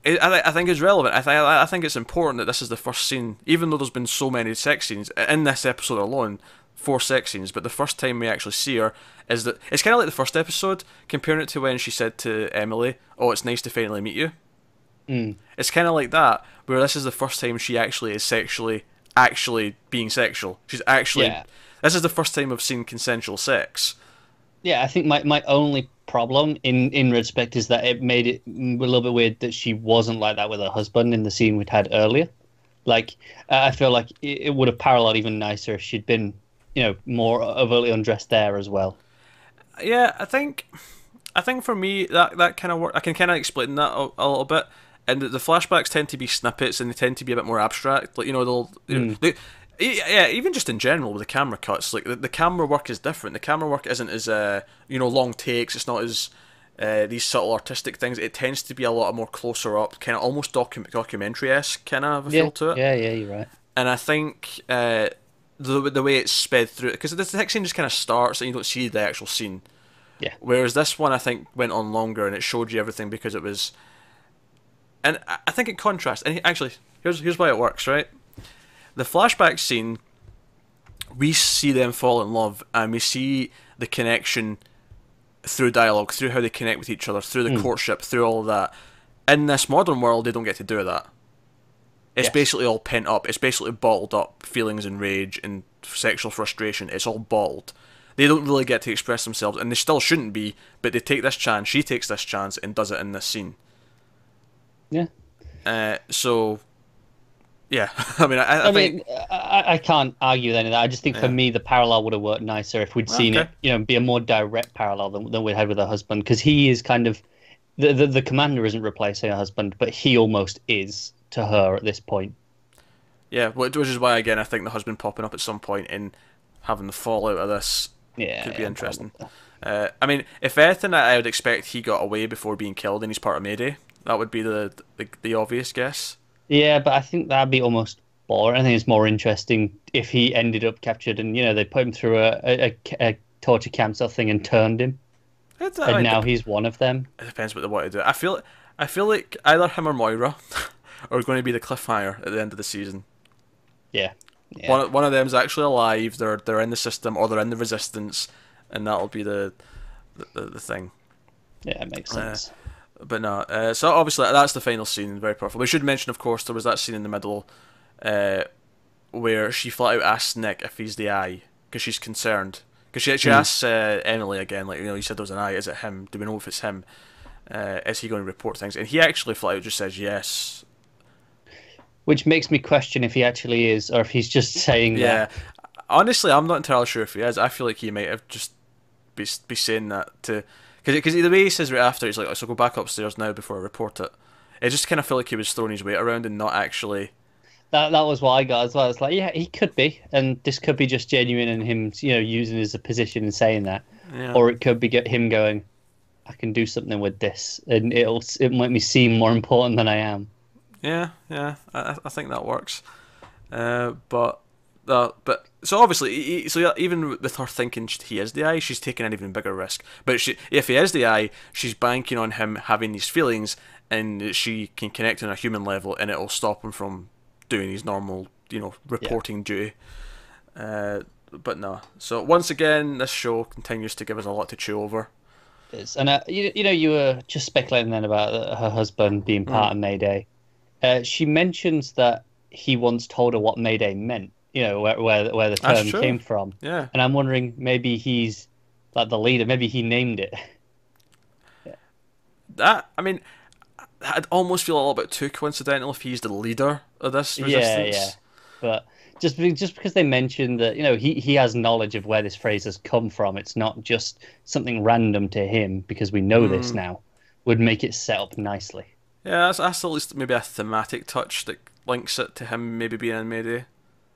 I, 0.08 0.18
I 0.18 0.50
I 0.50 0.52
think 0.52 0.70
is 0.70 0.82
relevant. 0.82 1.16
I 1.16 1.22
think 1.22 1.36
I 1.36 1.66
think 1.66 1.84
it's 1.84 1.96
important 1.96 2.38
that 2.40 2.46
this 2.46 2.62
is 2.62 2.70
the 2.70 2.78
first 2.78 3.08
scene, 3.08 3.38
even 3.46 3.70
though 3.70 3.78
there's 3.78 3.90
been 3.90 4.08
so 4.08 4.30
many 4.30 4.54
sex 4.54 4.88
scenes 4.88 5.12
in 5.30 5.44
this 5.44 5.66
episode 5.66 6.00
alone, 6.00 6.40
four 6.76 7.00
sex 7.00 7.32
scenes. 7.32 7.52
But 7.52 7.64
the 7.64 7.70
first 7.70 8.00
time 8.00 8.20
we 8.20 8.28
actually 8.28 8.54
see 8.54 8.78
her 8.78 8.94
is 9.30 9.44
that 9.44 9.58
it's 9.72 9.84
kind 9.84 9.94
of 9.94 10.00
like 10.00 10.08
the 10.08 10.12
first 10.12 10.38
episode, 10.38 10.84
comparing 11.08 11.42
it 11.42 11.50
to 11.50 11.62
when 11.62 11.78
she 11.78 11.92
said 11.92 12.18
to 12.20 12.50
Emily, 12.54 12.98
"Oh, 13.18 13.32
it's 13.32 13.46
nice 13.46 13.62
to 13.64 13.70
finally 13.70 14.02
meet 14.02 14.16
you." 14.16 14.32
Mm. 15.10 15.36
It's 15.58 15.72
kind 15.72 15.88
of 15.88 15.94
like 15.94 16.12
that, 16.12 16.44
where 16.66 16.80
this 16.80 16.96
is 16.96 17.04
the 17.04 17.12
first 17.12 17.40
time 17.40 17.58
she 17.58 17.78
actually 17.78 18.14
is 18.14 18.24
sexually, 18.24 18.86
actually 19.16 19.76
being 19.90 20.10
sexual. 20.10 20.60
She's 20.68 20.82
actually. 20.88 21.28
Yeah. 21.28 21.44
This 21.82 21.96
is 21.96 22.02
the 22.02 22.10
first 22.10 22.34
time 22.34 22.52
I've 22.52 22.62
seen 22.62 22.84
consensual 22.84 23.38
sex. 23.38 23.96
Yeah, 24.64 24.82
I 24.82 24.88
think 24.88 25.06
my, 25.06 25.24
my 25.24 25.42
only 25.44 25.90
problem 26.08 26.58
in, 26.64 26.90
in 26.92 27.12
respect 27.12 27.56
is 27.56 27.68
that 27.68 27.86
it 27.86 28.02
made 28.02 28.28
it 28.28 28.42
a 28.48 28.50
little 28.50 29.02
bit 29.02 29.14
weird 29.14 29.40
that 29.42 29.54
she 29.54 29.74
wasn't 29.74 30.20
like 30.20 30.38
that 30.38 30.50
with 30.50 30.60
her 30.60 30.70
husband 30.70 31.14
in 31.14 31.24
the 31.24 31.32
scene 31.32 31.58
we'd 31.58 31.70
had 31.70 31.90
earlier. 31.92 32.28
Like 32.86 33.16
I 33.50 33.72
feel 33.72 33.92
like 33.92 34.08
it, 34.22 34.56
would 34.56 34.70
have 34.70 34.80
paralleled 34.80 35.18
even 35.18 35.40
nicer 35.40 35.76
if 35.76 35.82
she'd 35.82 36.06
been, 36.06 36.34
you 36.74 36.84
know, 36.84 36.96
more 37.06 37.44
overtly 37.44 37.92
undressed 37.92 38.30
there 38.30 38.58
as 38.58 38.70
well. 38.70 38.98
Yeah, 39.84 40.16
I 40.18 40.26
think, 40.26 40.68
I 41.36 41.42
think 41.42 41.64
for 41.64 41.76
me 41.76 42.06
that 42.08 42.38
that 42.38 42.58
kind 42.58 42.72
of 42.72 42.80
work. 42.80 42.94
I 42.96 43.02
can 43.02 43.14
kind 43.14 43.30
of 43.30 43.38
explain 43.38 43.76
that 43.76 43.92
a, 43.92 44.10
a 44.18 44.28
little 44.28 44.46
bit. 44.46 44.66
And 45.06 45.22
the, 45.22 45.30
the 45.30 45.38
flashbacks 45.38 45.88
tend 45.88 46.10
to 46.10 46.18
be 46.18 46.28
snippets, 46.28 46.82
and 46.82 46.90
they 46.90 46.94
tend 46.94 47.18
to 47.18 47.26
be 47.26 47.32
a 47.32 47.36
bit 47.36 47.46
more 47.46 47.60
abstract. 47.60 48.18
Like 48.18 48.26
you 48.28 48.34
know, 48.34 48.44
they'll. 48.44 48.72
Know, 48.88 49.00
mm. 49.00 49.20
they, 49.20 49.36
yeah, 49.80 50.28
even 50.28 50.54
just 50.54 50.70
in 50.70 50.80
general 50.80 51.14
with 51.14 51.22
the 51.22 51.26
camera 51.26 51.58
cuts, 51.58 51.94
like 51.94 52.04
the, 52.06 52.16
the 52.16 52.30
camera 52.30 52.66
work 52.66 52.90
is 52.90 53.00
different. 53.00 53.34
The 53.34 53.40
camera 53.40 53.70
work 53.70 53.86
isn't 53.88 54.10
as 54.10 54.28
uh, 54.28 54.62
you 54.88 55.00
know 55.00 55.08
long 55.08 55.34
takes. 55.34 55.76
It's 55.76 55.88
not 55.88 56.04
as 56.04 56.30
uh, 56.80 57.08
these 57.08 57.24
subtle 57.26 57.54
artistic 57.54 57.98
things. 57.98 58.18
It 58.18 58.34
tends 58.34 58.62
to 58.64 58.74
be 58.74 58.84
a 58.84 58.92
lot 58.92 59.14
more 59.16 59.28
closer 59.28 59.78
up, 59.78 60.00
kind 60.00 60.16
of 60.16 60.24
almost 60.24 60.54
docu- 60.54 60.90
documentary 60.90 61.52
esque 61.52 61.86
kind 61.86 62.06
of 62.06 62.28
a 62.28 62.30
Yeah, 62.32 62.42
feel 62.44 62.52
to 62.52 62.70
it. 62.72 62.78
yeah, 62.78 62.94
yeah, 62.96 63.12
you're 63.12 63.32
right. 63.38 63.48
And 63.76 63.88
I 63.88 63.96
think 63.96 64.62
uh, 64.70 65.10
the 65.60 65.90
the 65.90 66.02
way 66.04 66.18
it's 66.18 66.32
sped 66.32 66.70
through, 66.70 66.92
because 66.92 67.12
the 67.16 67.26
text 67.26 67.54
scene 67.54 67.64
just 67.64 67.76
kind 67.76 67.86
of 67.86 67.94
starts 67.94 68.42
and 68.42 68.48
you 68.48 68.54
don't 68.54 68.66
see 68.66 68.88
the 68.88 69.02
actual 69.02 69.28
scene. 69.28 69.62
Yeah. 70.20 70.34
Whereas 70.40 70.74
this 70.74 70.98
one, 70.98 71.14
I 71.14 71.20
think, 71.20 71.48
went 71.56 71.72
on 71.72 71.92
longer 71.94 72.26
and 72.26 72.36
it 72.36 72.42
showed 72.42 72.72
you 72.72 72.80
everything 72.80 73.10
because 73.12 73.36
it 73.36 73.44
was. 73.44 73.72
And 75.04 75.20
I 75.28 75.38
I 75.48 75.52
think 75.52 75.70
it 75.70 75.78
contrasts. 75.78 76.24
And 76.24 76.42
actually, 76.44 76.72
here's 77.02 77.20
here's 77.20 77.38
why 77.38 77.50
it 77.50 77.58
works, 77.58 77.86
right? 77.88 78.08
The 78.98 79.04
flashback 79.04 79.60
scene, 79.60 80.00
we 81.16 81.32
see 81.32 81.72
them 81.72 81.92
fall 81.92 82.20
in 82.22 82.34
love, 82.34 82.64
and 82.74 82.92
we 82.92 82.98
see 83.00 83.52
the 83.78 83.86
connection 83.86 84.58
through 85.44 85.70
dialogue, 85.72 86.12
through 86.12 86.32
how 86.32 86.42
they 86.42 86.50
connect 86.50 86.80
with 86.80 86.90
each 86.90 87.08
other, 87.08 87.22
through 87.22 87.44
the 87.44 87.62
courtship, 87.62 88.02
through 88.02 88.26
all 88.26 88.40
of 88.42 88.48
that. 88.48 88.74
In 89.28 89.46
this 89.46 89.70
modern 89.70 90.02
world, 90.02 90.26
they 90.26 90.32
don't 90.32 90.44
get 90.44 90.56
to 90.56 90.64
do 90.64 90.84
that. 90.84 91.08
It's 92.16 92.26
Yes. 92.26 92.34
basically 92.34 92.66
all 92.66 92.80
pent 92.80 93.06
up. 93.08 93.30
It's 93.30 93.38
basically 93.38 93.72
bottled 93.72 94.16
up 94.16 94.42
feelings 94.44 94.84
and 94.84 95.00
rage 95.00 95.40
and 95.44 95.62
sexual 95.84 96.32
frustration. 96.32 96.90
It's 96.90 97.06
all 97.06 97.20
bottled. 97.20 97.74
They 98.16 98.26
don't 98.26 98.46
really 98.46 98.66
get 98.66 98.82
to 98.82 98.92
express 98.92 99.24
themselves, 99.26 99.60
and 99.60 99.70
they 99.72 99.76
still 99.76 100.00
shouldn't 100.00 100.34
be. 100.34 100.56
But 100.82 100.94
they 100.94 101.00
take 101.00 101.22
this 101.22 101.36
chance. 101.36 101.68
She 101.68 101.84
takes 101.84 102.08
this 102.08 102.24
chance 102.24 102.58
and 102.58 102.74
does 102.74 102.90
it 102.90 103.00
in 103.00 103.12
this 103.12 103.26
scene. 103.26 103.54
Yeah. 104.90 105.06
Uh, 105.68 106.00
so, 106.10 106.60
yeah. 107.70 107.90
I 108.20 108.28
mean, 108.28 108.40
I, 108.40 108.44
I, 108.44 108.68
I 108.68 108.72
think 108.72 108.96
mean, 108.96 109.04
I, 109.30 109.64
I 109.74 109.78
can't 109.78 110.16
argue 110.22 110.52
with 110.52 110.58
any 110.58 110.70
of 110.70 110.72
that. 110.72 110.82
I 110.82 110.88
just 110.88 111.04
think 111.04 111.18
for 111.18 111.28
me, 111.30 111.50
the 111.50 111.60
parallel 111.60 112.04
would 112.04 112.14
have 112.14 112.22
worked 112.22 112.42
nicer 112.42 112.82
if 112.82 112.96
we'd 112.96 113.10
seen 113.10 113.34
Okay. 113.34 113.48
it, 113.48 113.50
you 113.62 113.72
know, 113.72 113.80
be 113.86 113.96
a 113.96 114.00
more 114.02 114.20
direct 114.20 114.74
parallel 114.74 115.10
than, 115.12 115.32
than 115.32 115.44
we 115.44 115.54
had 115.54 115.68
with 115.68 115.78
her 115.78 115.86
husband, 115.88 116.24
because 116.24 116.40
he 116.40 116.70
is 116.70 116.82
kind 116.82 117.08
of 117.08 117.22
the, 117.78 117.94
the 117.94 118.08
the 118.08 118.22
commander 118.24 118.66
isn't 118.66 118.82
replacing 118.84 119.30
her 119.32 119.36
husband, 119.38 119.76
but 119.80 119.90
he 119.90 120.18
almost 120.18 120.60
is 120.68 121.14
to 121.32 121.46
her 121.46 121.76
at 121.76 121.84
this 121.84 122.00
point. 122.00 122.36
yeah, 123.30 123.50
which 123.50 123.76
is 123.76 124.00
why 124.00 124.18
again 124.18 124.40
I 124.40 124.44
think 124.44 124.64
the 124.64 124.70
husband 124.72 125.00
popping 125.00 125.26
up 125.26 125.34
at 125.34 125.40
some 125.40 125.60
point 125.60 125.88
and 125.90 126.16
having 126.62 126.88
the 126.88 126.94
fallout 126.94 127.38
of 127.38 127.50
this 127.50 127.90
Yeah, 128.16 128.26
could 128.42 128.56
be 128.56 128.64
yeah, 128.64 128.66
interesting. 128.66 129.12
Uh, 129.62 129.90
I 130.02 130.06
mean, 130.06 130.24
if 130.42 130.58
anything, 130.58 130.94
I 130.94 131.14
I 131.14 131.16
would 131.18 131.28
expect 131.28 131.68
he 131.68 131.82
got 131.82 132.04
away 132.04 132.26
before 132.26 132.56
being 132.56 132.76
killed, 132.76 133.04
and 133.04 133.10
he's 133.10 133.20
part 133.20 133.38
of 133.38 133.44
Mayday. 133.44 133.78
That 134.06 134.18
would 134.20 134.32
be 134.32 134.42
the 134.42 134.74
the, 134.98 135.08
the 135.22 135.34
obvious 135.34 135.74
guess. 135.74 136.18
Yeah, 136.48 136.80
but 136.80 136.94
I 136.94 137.02
think 137.02 137.30
that'd 137.30 137.52
be 137.52 137.62
almost 137.62 138.00
boring. 138.28 138.60
I 138.60 138.64
think 138.64 138.76
it's 138.76 138.88
more 138.88 139.08
interesting 139.08 139.78
if 139.94 140.10
he 140.10 140.34
ended 140.36 140.64
up 140.64 140.82
captured 140.82 141.20
and 141.20 141.36
you 141.36 141.44
know 141.44 141.54
they 141.54 141.66
put 141.66 141.82
him 141.84 141.92
through 141.92 142.18
a, 142.20 142.40
a, 142.44 142.78
a, 143.00 143.18
torture 143.42 143.70
camp 143.70 143.96
sort 143.96 144.12
of 144.12 144.16
thing 144.16 144.30
and 144.30 144.44
turned 144.44 144.82
him, 144.82 144.98
and 145.60 145.80
I- 145.80 146.02
now 146.02 146.22
he's 146.22 146.46
one 146.46 146.66
of 146.66 146.78
them. 146.78 147.08
it 147.20 147.26
depends 147.26 147.54
what 147.56 147.62
they 147.62 147.68
want 147.68 147.86
to 147.92 147.98
do. 147.98 148.02
I 148.04 148.14
feel 148.14 148.42
I 148.80 148.88
feel 148.88 149.08
like 149.08 149.38
either 149.46 149.68
him 149.68 149.88
or 149.88 149.94
Moira 149.94 150.36
are 151.12 151.22
going 151.22 151.38
to 151.38 151.44
be 151.44 151.52
the 151.52 151.60
cliffhanger 151.60 152.20
at 152.26 152.32
the 152.32 152.42
end 152.42 152.54
of 152.54 152.58
the 152.58 152.64
season. 152.64 153.04
Yeah, 153.92 154.14
yeah. 154.50 154.70
One 154.70 154.92
one 154.92 155.04
of 155.04 155.12
them's 155.12 155.34
actually 155.34 155.66
alive. 155.66 156.18
They're 156.18 156.38
they're 156.38 156.62
in 156.62 156.70
the 156.70 156.76
system 156.76 157.16
or 157.18 157.28
they're 157.28 157.40
in 157.40 157.50
the 157.50 157.56
resistance, 157.58 158.28
and 158.72 158.86
that'll 158.88 159.08
be 159.08 159.24
the 159.24 159.54
the, 160.16 160.26
the, 160.34 160.42
the 160.52 160.60
thing. 160.60 160.92
yeah, 161.64 161.82
it 161.84 161.92
makes 161.92 162.12
Uh, 162.16 162.36
sense. 162.36 162.52
But 163.00 163.22
no, 163.22 163.42
uh, 163.42 163.74
so 163.74 163.92
obviously 163.92 164.26
that's 164.32 164.54
the 164.54 164.62
final 164.62 164.86
scene, 164.86 165.20
very 165.20 165.36
powerful. 165.36 165.60
We 165.60 165.68
should 165.68 165.84
mention, 165.84 166.10
of 166.10 166.18
course, 166.18 166.44
there 166.44 166.56
was 166.56 166.64
that 166.64 166.80
scene 166.80 166.96
in 166.96 167.04
the 167.04 167.10
middle 167.10 167.48
uh, 168.02 168.46
where 169.12 169.52
she 169.52 169.70
flat 169.70 169.98
out 169.98 170.02
asks 170.04 170.36
Nick 170.36 170.62
if 170.64 170.78
he's 170.78 170.96
the 170.96 171.10
eye 171.10 171.44
because 171.70 171.82
she's 171.84 172.00
concerned. 172.00 172.62
Because 172.92 173.04
she, 173.04 173.18
she 173.18 173.30
Hmm. 173.30 173.36
asks 173.36 173.64
uh, 173.64 174.02
Emily 174.04 174.40
again, 174.40 174.66
like, 174.66 174.80
you 174.80 174.86
know, 174.86 174.96
you 174.96 175.02
said 175.04 175.18
there 175.18 175.24
was 175.24 175.32
an 175.32 175.38
eye, 175.38 175.52
is 175.52 175.68
it 175.68 175.78
him? 175.78 176.08
Do 176.12 176.18
we 176.18 176.26
know 176.26 176.38
if 176.38 176.48
it's 176.48 176.62
him? 176.62 176.84
Uh, 177.52 177.82
is 177.86 178.00
he 178.00 178.08
going 178.08 178.22
to 178.22 178.26
report 178.26 178.58
things? 178.58 178.76
And 178.76 178.88
he 178.88 179.00
actually 179.00 179.36
flat 179.36 179.58
out 179.58 179.62
just 179.62 179.78
says 179.78 180.00
yes. 180.00 180.66
Which 182.06 182.26
makes 182.26 182.50
me 182.50 182.58
question 182.58 183.04
if 183.04 183.14
he 183.14 183.24
actually 183.24 183.68
is, 183.70 183.92
or 183.92 184.02
if 184.02 184.10
he's 184.10 184.30
just 184.30 184.54
saying 184.54 184.98
Yeah. 184.98 185.26
that. 185.26 185.32
Honestly, 185.90 186.32
I'm 186.32 186.48
not 186.48 186.56
entirely 186.58 186.86
sure 186.86 187.04
if 187.04 187.14
he 187.14 187.22
is. 187.22 187.38
I 187.38 187.50
feel 187.50 187.68
like 187.68 187.78
he 187.78 187.92
might 187.92 188.08
have 188.08 188.28
just 188.28 188.54
be, 189.16 189.26
be 189.48 189.56
saying 189.56 189.90
that 189.90 190.10
to. 190.24 190.44
Because 190.96 191.14
the 191.14 191.30
way 191.30 191.44
he 191.44 191.50
says 191.50 191.72
right 191.72 191.82
after, 191.82 192.06
he's 192.06 192.18
like, 192.18 192.36
so 192.36 192.48
go 192.48 192.56
back 192.56 192.78
upstairs 192.78 193.18
now 193.18 193.32
before 193.34 193.58
I 193.58 193.62
report 193.62 194.00
it. 194.00 194.12
It 194.62 194.70
just 194.72 194.88
kind 194.88 195.00
of 195.00 195.06
felt 195.06 195.18
like 195.20 195.30
he 195.30 195.36
was 195.36 195.54
throwing 195.54 195.72
his 195.72 195.84
weight 195.84 195.98
around 195.98 196.26
and 196.26 196.38
not 196.38 196.54
actually. 196.54 197.12
That 197.72 197.92
that 197.92 198.02
was 198.02 198.22
what 198.22 198.32
I 198.32 198.44
got 198.46 198.66
as 198.66 198.74
well. 198.74 198.90
It's 198.90 199.02
like, 199.02 199.14
yeah, 199.14 199.32
he 199.34 199.46
could 199.48 199.76
be, 199.76 200.02
and 200.14 200.40
this 200.44 200.58
could 200.58 200.78
be 200.78 200.86
just 200.88 201.10
genuine 201.10 201.50
and 201.50 201.62
him, 201.62 201.92
you 201.98 202.14
know, 202.14 202.20
using 202.20 202.58
his 202.58 202.76
position 202.78 203.24
and 203.24 203.34
saying 203.34 203.64
that, 203.64 203.84
Yeah. 204.14 204.34
or 204.34 204.50
it 204.50 204.62
could 204.62 204.80
be 204.80 204.88
get 204.88 205.08
him 205.08 205.28
going. 205.30 205.64
I 206.26 206.34
can 206.34 206.54
do 206.54 206.66
something 206.66 207.00
with 207.02 207.20
this, 207.20 207.60
and 207.68 207.92
it'll 207.94 208.24
it 208.40 208.52
make 208.54 208.72
me 208.72 208.80
seem 208.80 209.18
more 209.18 209.32
important 209.34 209.76
than 209.78 209.88
I 209.88 209.96
am. 209.98 210.28
Yeah, 210.82 211.10
yeah, 211.30 211.56
I, 211.74 211.98
I 212.06 212.10
think 212.10 212.30
that 212.30 212.46
works. 212.46 212.84
Uh, 213.52 213.94
but 214.10 214.40
uh, 214.88 215.10
but 215.26 215.47
so 215.64 215.80
obviously, 215.80 216.48
so 216.50 216.74
even 216.78 217.18
with 217.22 217.36
her 217.38 217.48
thinking 217.48 217.88
he 217.88 218.20
is 218.20 218.34
the 218.34 218.44
eye, 218.44 218.60
she's 218.60 218.80
taking 218.80 219.06
an 219.06 219.14
even 219.14 219.32
bigger 219.32 219.54
risk. 219.54 219.84
But 220.06 220.22
she, 220.22 220.38
if 220.52 220.68
he 220.68 220.76
is 220.76 220.92
the 220.92 221.06
eye, 221.06 221.30
she's 221.52 221.74
banking 221.74 222.18
on 222.18 222.32
him 222.32 222.56
having 222.56 222.92
these 222.92 223.08
feelings, 223.08 223.58
and 223.90 224.36
she 224.36 224.68
can 224.76 224.90
connect 224.90 225.24
on 225.24 225.30
a 225.30 225.36
human 225.36 225.64
level, 225.64 225.96
and 225.96 226.12
it'll 226.12 226.30
stop 226.30 226.64
him 226.64 226.72
from 226.72 227.10
doing 227.50 227.72
his 227.72 227.84
normal, 227.84 228.28
you 228.50 228.60
know, 228.60 228.76
reporting 228.88 229.44
duty. 229.44 229.74
Uh, 230.56 231.02
but 231.32 231.58
no. 231.58 231.82
So 231.98 232.22
once 232.22 232.50
again, 232.50 233.00
this 233.00 233.10
show 233.10 233.44
continues 233.44 233.96
to 233.96 234.06
give 234.06 234.18
us 234.18 234.26
a 234.26 234.32
lot 234.32 234.50
to 234.50 234.56
chew 234.56 234.82
over. 234.82 235.10
It's, 235.72 235.98
and 235.98 236.08
uh, 236.08 236.22
you, 236.28 236.52
you 236.56 236.64
know, 236.64 236.72
you 236.72 236.92
were 236.92 237.22
just 237.28 237.46
speculating 237.46 237.92
then 237.92 238.06
about 238.06 238.58
her 238.58 238.70
husband 238.70 239.26
being 239.26 239.46
part 239.46 239.72
of 239.72 239.78
Mayday. 239.78 240.26
Uh, 240.82 241.04
she 241.04 241.26
mentions 241.26 241.94
that 241.94 242.24
he 242.50 242.78
once 242.78 243.08
told 243.08 243.34
her 243.34 243.40
what 243.40 243.58
Mayday 243.58 243.94
meant. 243.94 244.32
You 244.54 244.64
know, 244.64 244.82
where 244.82 245.00
where, 245.02 245.34
where 245.36 245.50
the 245.50 245.56
term 245.58 245.92
came 245.92 246.20
from. 246.20 246.54
Yeah. 246.62 246.88
And 246.94 247.02
I'm 247.02 247.14
wondering, 247.14 247.54
maybe 247.58 247.98
he's 247.98 248.48
like 248.96 249.10
the 249.10 249.20
leader. 249.20 249.46
Maybe 249.46 249.68
he 249.68 249.84
named 249.84 250.20
it. 250.20 250.34
That 252.56 252.90
I 252.98 253.02
mean, 253.02 253.20
I'd 254.02 254.26
almost 254.32 254.64
feel 254.64 254.78
a 254.78 254.80
little 254.80 254.94
bit 254.94 255.12
too 255.12 255.30
coincidental 255.30 255.92
if 255.92 256.02
he's 256.02 256.22
the 256.22 256.34
leader 256.34 256.82
of 257.00 257.12
this 257.12 257.40
resistance. 257.40 257.96
Yeah, 257.96 258.02
yeah. 258.02 258.10
But 258.62 258.86
just 259.20 259.38
be- 259.38 259.52
just 259.52 259.76
because 259.76 259.94
they 259.94 260.04
mentioned 260.04 260.60
that, 260.60 260.76
you 260.76 260.84
know, 260.84 260.96
he 260.96 261.16
he 261.16 261.36
has 261.36 261.54
knowledge 261.54 261.94
of 261.94 262.06
where 262.06 262.22
this 262.24 262.36
phrase 262.36 262.64
has 262.64 262.78
come 262.78 263.10
from. 263.10 263.38
It's 263.38 263.56
not 263.56 263.84
just 263.84 264.20
something 264.46 264.82
random 264.84 265.30
to 265.30 265.46
him 265.46 265.82
because 265.82 266.12
we 266.12 266.22
know 266.22 266.48
this 266.48 266.72
Hmm. 266.72 266.78
now. 266.78 267.00
Would 267.46 267.60
make 267.60 267.84
it 267.84 267.94
set 267.94 268.20
up 268.20 268.38
nicely. 268.38 268.86
Yeah, 269.24 269.46
that's, 269.48 269.58
that's 269.60 269.84
at 269.84 269.88
least 269.92 270.16
maybe 270.16 270.34
a 270.34 270.42
thematic 270.42 271.06
touch 271.08 271.46
that 271.46 271.60
links 271.86 272.18
it 272.20 272.36
to 272.36 272.46
him 272.46 272.78
maybe 272.78 272.98
being 272.98 273.16
in 273.16 273.30
Mayday. 273.30 273.66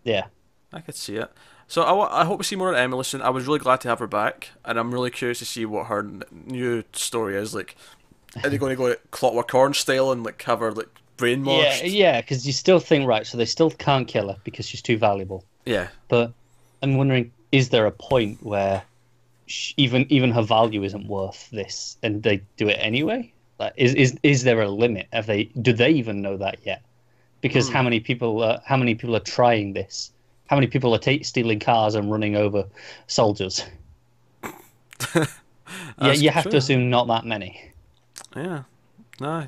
Yeah. 0.04 0.26
I 0.74 0.82
could 0.82 0.96
see 0.96 1.16
it. 1.18 1.32
So 1.68 1.84
I, 1.84 2.22
I 2.22 2.26
hope 2.26 2.40
we 2.40 2.44
see 2.44 2.56
more 2.56 2.70
of 2.70 2.76
Emily 2.76 3.04
soon. 3.04 3.22
I 3.22 3.30
was 3.30 3.46
really 3.48 3.60
glad 3.60 3.82
to 3.82 3.88
have 3.88 4.00
her 4.00 4.08
back, 4.08 4.50
and 4.66 4.78
I'm 4.78 4.94
really 4.94 5.10
curious 5.10 5.40
to 5.40 5.46
see 5.46 5.66
what 5.66 5.88
her 5.88 6.06
new 6.32 6.84
story 6.94 7.36
is. 7.36 7.56
Like, 7.56 7.76
are 8.44 8.50
they 8.50 8.58
going 8.64 8.72
to 8.72 8.76
go 8.76 8.96
Clockwork 9.12 9.54
Orange 9.54 9.80
style 9.80 10.12
and 10.12 10.24
like 10.24 10.42
have 10.44 10.60
her 10.60 10.72
like 10.74 10.90
brainwashed? 11.18 11.82
Yeah, 11.82 11.86
yeah, 11.86 12.22
because 12.22 12.46
you 12.46 12.54
still 12.54 12.80
think 12.80 13.08
right, 13.08 13.26
so 13.26 13.38
they 13.38 13.46
still 13.46 13.72
can't 13.72 14.08
kill 14.08 14.30
her 14.30 14.38
because 14.44 14.66
she's 14.68 14.82
too 14.82 14.98
valuable. 14.98 15.46
yeah. 15.66 15.88
But 16.10 16.34
I'm 16.82 16.98
wondering, 16.98 17.32
is 17.52 17.70
there 17.70 17.86
a 17.86 17.92
point 17.92 18.44
where 18.44 18.84
sh 19.48 19.74
even 19.78 20.06
even 20.10 20.32
her 20.32 20.42
value 20.42 20.84
isn't 20.84 21.08
worth 21.08 21.50
this, 21.52 21.98
and 22.04 22.24
they 22.24 22.42
do 22.58 22.68
it 22.68 22.78
anyway? 22.82 23.32
Like, 23.60 23.74
is 23.78 23.94
is 23.96 24.18
is 24.24 24.44
there 24.44 24.62
a 24.62 24.70
limit? 24.70 25.08
Have 25.14 25.26
they 25.26 25.46
do 25.46 25.72
they 25.72 25.92
even 25.92 26.22
know 26.22 26.36
that 26.38 26.60
yet? 26.66 26.82
Because 27.42 27.70
how 27.70 27.82
many 27.82 28.00
people 28.00 28.44
are, 28.44 28.62
how 28.66 28.78
many 28.78 28.96
people 28.96 29.16
are 29.16 29.20
trying 29.22 29.74
this? 29.74 30.12
How 30.48 30.56
many 30.56 30.68
people 30.68 30.94
are 30.94 31.00
ta- 31.00 31.24
stealing 31.24 31.60
cars 31.60 31.96
and 31.96 32.12
running 32.12 32.36
over 32.36 32.66
soldiers? 33.08 33.64
yeah, 35.16 36.14
you 36.14 36.30
have 36.30 36.44
true. 36.44 36.52
to 36.52 36.58
assume 36.58 36.90
not 36.90 37.08
that 37.08 37.26
many. 37.26 37.72
Yeah, 38.36 38.64
no, 39.20 39.46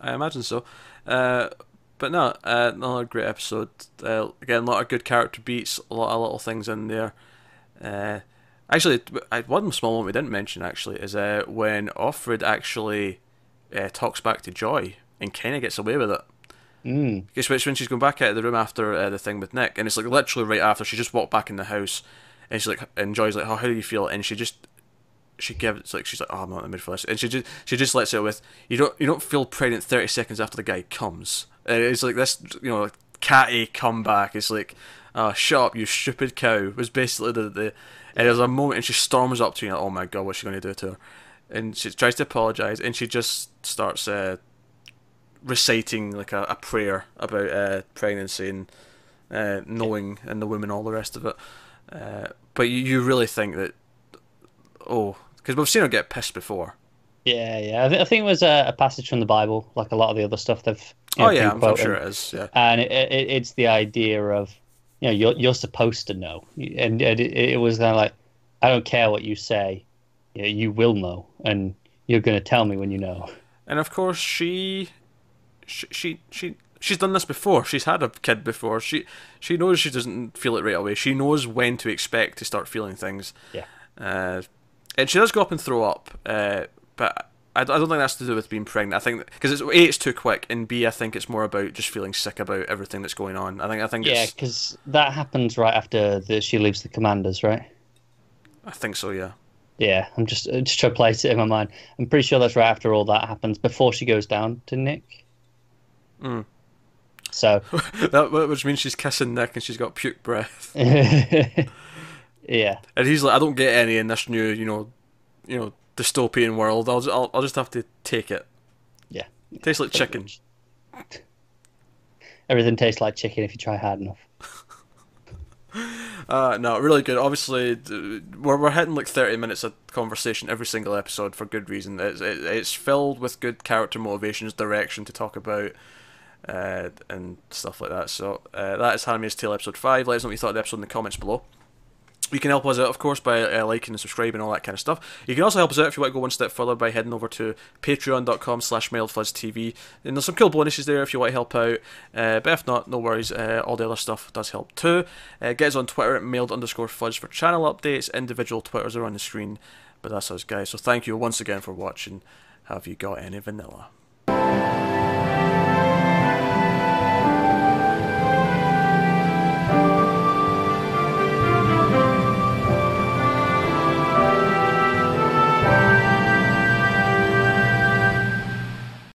I 0.00 0.14
imagine 0.14 0.42
so. 0.42 0.64
Uh, 1.06 1.50
but 1.98 2.10
no, 2.10 2.34
uh, 2.44 2.72
another 2.74 3.04
great 3.04 3.26
episode. 3.26 3.68
Uh, 4.02 4.28
again, 4.40 4.64
a 4.64 4.66
lot 4.66 4.82
of 4.82 4.88
good 4.88 5.04
character 5.04 5.40
beats, 5.40 5.78
a 5.90 5.94
lot 5.94 6.12
of 6.14 6.20
little 6.20 6.38
things 6.38 6.68
in 6.68 6.88
there. 6.88 7.14
Uh, 7.80 8.20
actually, 8.70 9.00
I- 9.30 9.42
one 9.42 9.70
small 9.72 9.98
one 9.98 10.06
we 10.06 10.12
didn't 10.12 10.30
mention 10.30 10.62
actually 10.62 10.96
is 10.96 11.14
uh, 11.14 11.44
when 11.46 11.88
Offred 11.90 12.42
actually 12.42 13.20
uh, 13.74 13.88
talks 13.92 14.20
back 14.20 14.42
to 14.42 14.50
Joy 14.50 14.96
and 15.20 15.32
kind 15.32 15.54
of 15.54 15.62
gets 15.62 15.78
away 15.78 15.96
with 15.96 16.10
it. 16.10 16.22
Mm. 16.84 17.24
Because 17.34 17.66
when 17.66 17.74
she's 17.74 17.88
going 17.88 18.00
back 18.00 18.20
out 18.20 18.30
of 18.30 18.36
the 18.36 18.42
room 18.42 18.54
after 18.54 18.92
uh, 18.92 19.10
the 19.10 19.18
thing 19.18 19.40
with 19.40 19.54
Nick, 19.54 19.78
and 19.78 19.86
it's 19.86 19.96
like 19.96 20.06
literally 20.06 20.48
right 20.48 20.60
after 20.60 20.84
she 20.84 20.96
just 20.96 21.14
walked 21.14 21.30
back 21.30 21.48
in 21.48 21.56
the 21.56 21.64
house, 21.64 22.02
and 22.50 22.60
she's 22.60 22.66
like, 22.66 22.88
and 22.96 23.14
Joy's 23.14 23.36
like, 23.36 23.46
"Oh, 23.46 23.56
how 23.56 23.66
do 23.66 23.72
you 23.72 23.82
feel?" 23.82 24.06
And 24.06 24.24
she 24.24 24.34
just 24.34 24.66
she 25.38 25.54
gives 25.54 25.94
like 25.94 26.06
she's 26.06 26.20
like, 26.20 26.28
"Oh, 26.30 26.42
I'm 26.42 26.50
not 26.50 26.58
in 26.58 26.70
the 26.70 26.76
mood 26.76 26.82
for 26.82 26.92
this," 26.92 27.04
and 27.04 27.18
she 27.18 27.28
just 27.28 27.46
she 27.64 27.76
just 27.76 27.94
lets 27.94 28.12
it 28.12 28.22
with, 28.22 28.42
"You 28.68 28.76
don't 28.76 28.94
you 29.00 29.06
don't 29.06 29.22
feel 29.22 29.44
pregnant 29.44 29.84
thirty 29.84 30.08
seconds 30.08 30.40
after 30.40 30.56
the 30.56 30.62
guy 30.62 30.82
comes." 30.82 31.46
And 31.64 31.82
it's 31.82 32.02
like 32.02 32.16
this, 32.16 32.42
you 32.60 32.70
know, 32.70 32.90
catty 33.20 33.66
comeback. 33.66 34.34
It's 34.34 34.50
like, 34.50 34.74
"Oh, 35.14 35.32
shut 35.32 35.60
up, 35.60 35.76
you 35.76 35.86
stupid 35.86 36.34
cow." 36.34 36.72
Was 36.76 36.90
basically 36.90 37.32
the 37.32 37.48
the, 37.48 37.74
and 38.16 38.26
there's 38.26 38.38
a 38.40 38.48
moment, 38.48 38.76
and 38.76 38.84
she 38.84 38.92
storms 38.92 39.40
up 39.40 39.54
to 39.56 39.66
you, 39.66 39.72
like, 39.72 39.80
"Oh 39.80 39.90
my 39.90 40.06
god, 40.06 40.22
what's 40.26 40.38
she 40.38 40.46
going 40.46 40.60
to 40.60 40.68
do 40.68 40.74
to 40.74 40.86
her?" 40.92 40.98
And 41.48 41.76
she 41.76 41.90
tries 41.90 42.16
to 42.16 42.24
apologize, 42.24 42.80
and 42.80 42.96
she 42.96 43.06
just 43.06 43.64
starts. 43.64 44.08
Uh, 44.08 44.38
reciting 45.44 46.12
like 46.12 46.32
a, 46.32 46.44
a 46.44 46.54
prayer 46.56 47.06
about 47.16 47.50
uh, 47.50 47.82
pregnancy 47.94 48.48
and 48.48 48.72
uh, 49.30 49.60
knowing 49.66 50.18
and 50.24 50.40
the 50.40 50.46
woman, 50.46 50.70
all 50.70 50.82
the 50.82 50.92
rest 50.92 51.16
of 51.16 51.26
it. 51.26 51.36
Uh, 51.90 52.28
but 52.54 52.64
you, 52.64 52.78
you 52.78 53.00
really 53.00 53.26
think 53.26 53.56
that, 53.56 53.74
oh, 54.88 55.16
because 55.36 55.56
we've 55.56 55.68
seen 55.68 55.82
her 55.82 55.88
get 55.88 56.10
pissed 56.10 56.34
before. 56.34 56.76
Yeah, 57.24 57.58
yeah. 57.58 57.84
I, 57.84 57.88
th- 57.88 58.00
I 58.00 58.04
think 58.04 58.20
it 58.20 58.24
was 58.24 58.42
a, 58.42 58.64
a 58.68 58.72
passage 58.72 59.08
from 59.08 59.20
the 59.20 59.26
Bible, 59.26 59.70
like 59.74 59.92
a 59.92 59.96
lot 59.96 60.10
of 60.10 60.16
the 60.16 60.24
other 60.24 60.36
stuff 60.36 60.62
they've. 60.62 60.94
You 61.16 61.24
know, 61.24 61.28
oh 61.28 61.30
yeah, 61.30 61.52
I'm, 61.52 61.76
sure 61.76 61.94
it 61.94 62.08
is. 62.08 62.32
Yeah, 62.32 62.48
and 62.54 62.80
it, 62.80 62.90
it, 62.90 63.30
it's 63.30 63.52
the 63.52 63.66
idea 63.66 64.24
of 64.24 64.54
you 65.00 65.08
know 65.08 65.12
you're 65.12 65.34
you're 65.34 65.54
supposed 65.54 66.06
to 66.06 66.14
know, 66.14 66.44
and, 66.56 67.02
and 67.02 67.20
it, 67.20 67.36
it 67.36 67.60
was 67.60 67.78
kind 67.78 67.90
of 67.90 67.96
like 67.96 68.14
I 68.62 68.68
don't 68.68 68.84
care 68.84 69.10
what 69.10 69.22
you 69.22 69.36
say, 69.36 69.84
you, 70.34 70.42
know, 70.42 70.48
you 70.48 70.72
will 70.72 70.94
know, 70.94 71.26
and 71.44 71.74
you're 72.06 72.20
going 72.20 72.38
to 72.38 72.44
tell 72.44 72.64
me 72.64 72.76
when 72.76 72.90
you 72.90 72.98
know. 72.98 73.28
and 73.66 73.78
of 73.78 73.90
course 73.90 74.16
she, 74.16 74.88
she, 75.66 75.86
she, 75.90 76.20
she. 76.30 76.56
She's 76.80 76.98
done 76.98 77.12
this 77.12 77.24
before. 77.24 77.64
She's 77.64 77.84
had 77.84 78.02
a 78.02 78.08
kid 78.08 78.42
before. 78.42 78.80
She 78.80 79.06
she 79.38 79.56
knows 79.56 79.78
she 79.78 79.88
doesn't 79.88 80.36
feel 80.36 80.56
it 80.56 80.64
right 80.64 80.74
away. 80.74 80.96
She 80.96 81.14
knows 81.14 81.46
when 81.46 81.76
to 81.76 81.88
expect 81.88 82.38
to 82.38 82.44
start 82.44 82.66
feeling 82.66 82.96
things. 82.96 83.32
Yeah. 83.52 83.66
Uh, 83.96 84.42
and 84.98 85.08
she 85.08 85.20
does 85.20 85.30
go 85.30 85.42
up 85.42 85.52
and 85.52 85.60
throw 85.60 85.84
up. 85.84 86.18
Uh, 86.26 86.64
but 86.96 87.30
I, 87.54 87.60
I 87.60 87.64
don't 87.64 87.88
think 87.88 88.00
that's 88.00 88.16
to 88.16 88.26
do 88.26 88.34
with 88.34 88.48
being 88.48 88.64
pregnant. 88.64 89.00
I 89.00 89.04
think 89.04 89.24
because 89.26 89.52
it's 89.52 89.60
a 89.60 89.68
it's 89.68 89.96
too 89.96 90.12
quick, 90.12 90.44
and 90.50 90.66
b 90.66 90.84
I 90.84 90.90
think 90.90 91.14
it's 91.14 91.28
more 91.28 91.44
about 91.44 91.72
just 91.72 91.88
feeling 91.88 92.14
sick 92.14 92.40
about 92.40 92.66
everything 92.66 93.02
that's 93.02 93.14
going 93.14 93.36
on. 93.36 93.60
I 93.60 93.68
think 93.68 93.80
I 93.80 93.86
think 93.86 94.06
Yeah, 94.06 94.26
because 94.26 94.76
that 94.86 95.12
happens 95.12 95.56
right 95.56 95.74
after 95.74 96.18
the, 96.18 96.40
she 96.40 96.58
leaves 96.58 96.82
the 96.82 96.88
commanders, 96.88 97.44
right? 97.44 97.62
I 98.64 98.72
think 98.72 98.96
so. 98.96 99.10
Yeah. 99.10 99.32
Yeah, 99.78 100.08
I'm 100.16 100.26
just 100.26 100.44
just 100.46 100.80
trying 100.80 100.92
to 100.92 100.96
place 100.96 101.24
it 101.24 101.30
in 101.30 101.38
my 101.38 101.44
mind. 101.44 101.70
I'm 101.98 102.06
pretty 102.06 102.26
sure 102.26 102.38
that's 102.38 102.56
right 102.56 102.68
after 102.68 102.92
all 102.92 103.04
that 103.04 103.28
happens, 103.28 103.58
before 103.58 103.92
she 103.92 104.04
goes 104.04 104.26
down 104.26 104.62
to 104.66 104.76
Nick. 104.76 105.24
Mm. 106.22 106.44
So, 107.30 107.62
that 108.10 108.30
which 108.30 108.64
means 108.64 108.78
she's 108.78 108.94
kissing 108.94 109.34
Nick 109.34 109.52
and 109.54 109.62
she's 109.62 109.76
got 109.76 109.94
puke 109.94 110.22
breath, 110.22 110.72
yeah, 110.76 112.78
and 112.96 113.06
he's 113.06 113.22
like, 113.22 113.34
I 113.34 113.38
don't 113.38 113.54
get 113.54 113.74
any 113.74 113.96
in 113.96 114.06
this 114.06 114.28
new, 114.28 114.44
you 114.44 114.64
know, 114.64 114.90
you 115.46 115.58
know, 115.58 115.72
dystopian 115.96 116.56
world. 116.56 116.88
I'll 116.88 117.00
just, 117.00 117.14
I'll, 117.14 117.30
I'll 117.32 117.42
just 117.42 117.56
have 117.56 117.70
to 117.70 117.84
take 118.04 118.30
it. 118.30 118.46
yeah. 119.08 119.24
Tastes 119.62 119.80
like 119.80 119.90
chicken. 119.90 120.26
Everything 122.48 122.76
tastes 122.76 123.00
like 123.00 123.16
chicken 123.16 123.44
if 123.44 123.52
you 123.52 123.58
try 123.58 123.76
hard 123.76 124.00
enough. 124.00 124.18
Uh, 126.28 126.58
no, 126.60 126.78
really 126.78 127.02
good. 127.02 127.16
Obviously, 127.16 127.78
we're 128.38 128.58
we're 128.58 128.70
hitting 128.70 128.94
like 128.94 129.08
thirty 129.08 129.36
minutes 129.36 129.64
of 129.64 129.72
conversation 129.86 130.50
every 130.50 130.66
single 130.66 130.94
episode 130.94 131.34
for 131.34 131.46
good 131.46 131.70
reason. 131.70 131.98
It's 131.98 132.20
it, 132.20 132.44
it's 132.44 132.72
filled 132.74 133.20
with 133.20 133.40
good 133.40 133.64
character 133.64 133.98
motivations, 133.98 134.52
direction 134.52 135.04
to 135.06 135.12
talk 135.12 135.34
about, 135.34 135.72
uh, 136.48 136.90
and 137.08 137.38
stuff 137.50 137.80
like 137.80 137.90
that. 137.90 138.10
So 138.10 138.42
uh, 138.54 138.76
that 138.76 138.94
is 138.94 139.04
Handmaid's 139.04 139.34
Tale 139.34 139.52
episode 139.52 139.76
five. 139.76 140.08
Let 140.08 140.16
us 140.16 140.24
know 140.24 140.28
what 140.28 140.32
you 140.32 140.38
thought 140.38 140.48
of 140.48 140.54
the 140.54 140.60
episode 140.60 140.76
in 140.76 140.82
the 140.82 140.86
comments 140.86 141.16
below. 141.16 141.42
You 142.32 142.40
can 142.40 142.48
help 142.48 142.64
us 142.64 142.78
out, 142.78 142.88
of 142.88 142.98
course, 142.98 143.20
by 143.20 143.42
uh, 143.42 143.66
liking 143.66 143.92
and 143.92 144.00
subscribing 144.00 144.36
and 144.36 144.42
all 144.42 144.52
that 144.52 144.62
kind 144.62 144.72
of 144.72 144.80
stuff. 144.80 145.22
You 145.26 145.34
can 145.34 145.44
also 145.44 145.58
help 145.58 145.70
us 145.70 145.78
out 145.78 145.88
if 145.88 145.98
you 145.98 146.00
want 146.00 146.12
to 146.12 146.14
go 146.14 146.20
one 146.20 146.30
step 146.30 146.50
further 146.50 146.74
by 146.74 146.90
heading 146.90 147.12
over 147.12 147.28
to 147.28 147.54
patreon.com 147.82 148.62
slash 148.62 148.88
TV. 148.88 149.74
And 150.02 150.16
there's 150.16 150.24
some 150.24 150.34
cool 150.34 150.48
bonuses 150.48 150.86
there 150.86 151.02
if 151.02 151.12
you 151.12 151.20
want 151.20 151.28
to 151.28 151.34
help 151.34 151.54
out. 151.54 151.78
Uh, 152.14 152.40
but 152.40 152.52
if 152.54 152.66
not, 152.66 152.88
no 152.88 152.98
worries. 152.98 153.30
Uh, 153.30 153.62
all 153.66 153.76
the 153.76 153.84
other 153.84 153.96
stuff 153.96 154.32
does 154.32 154.50
help 154.50 154.74
too. 154.74 155.04
Uh, 155.42 155.52
get 155.52 155.68
us 155.68 155.76
on 155.76 155.86
Twitter 155.86 156.16
at 156.16 156.22
mailed 156.22 156.50
underscore 156.50 156.88
fuzz 156.88 157.16
for 157.16 157.28
channel 157.28 157.70
updates. 157.70 158.12
Individual 158.14 158.62
Twitters 158.62 158.96
are 158.96 159.04
on 159.04 159.12
the 159.12 159.18
screen. 159.18 159.58
But 160.00 160.12
that's 160.12 160.30
us, 160.30 160.42
guys. 160.42 160.70
So 160.70 160.78
thank 160.78 161.06
you 161.06 161.18
once 161.18 161.38
again 161.38 161.60
for 161.60 161.74
watching. 161.74 162.22
Have 162.64 162.86
you 162.86 162.94
got 162.94 163.18
any 163.18 163.40
vanilla? 163.40 163.88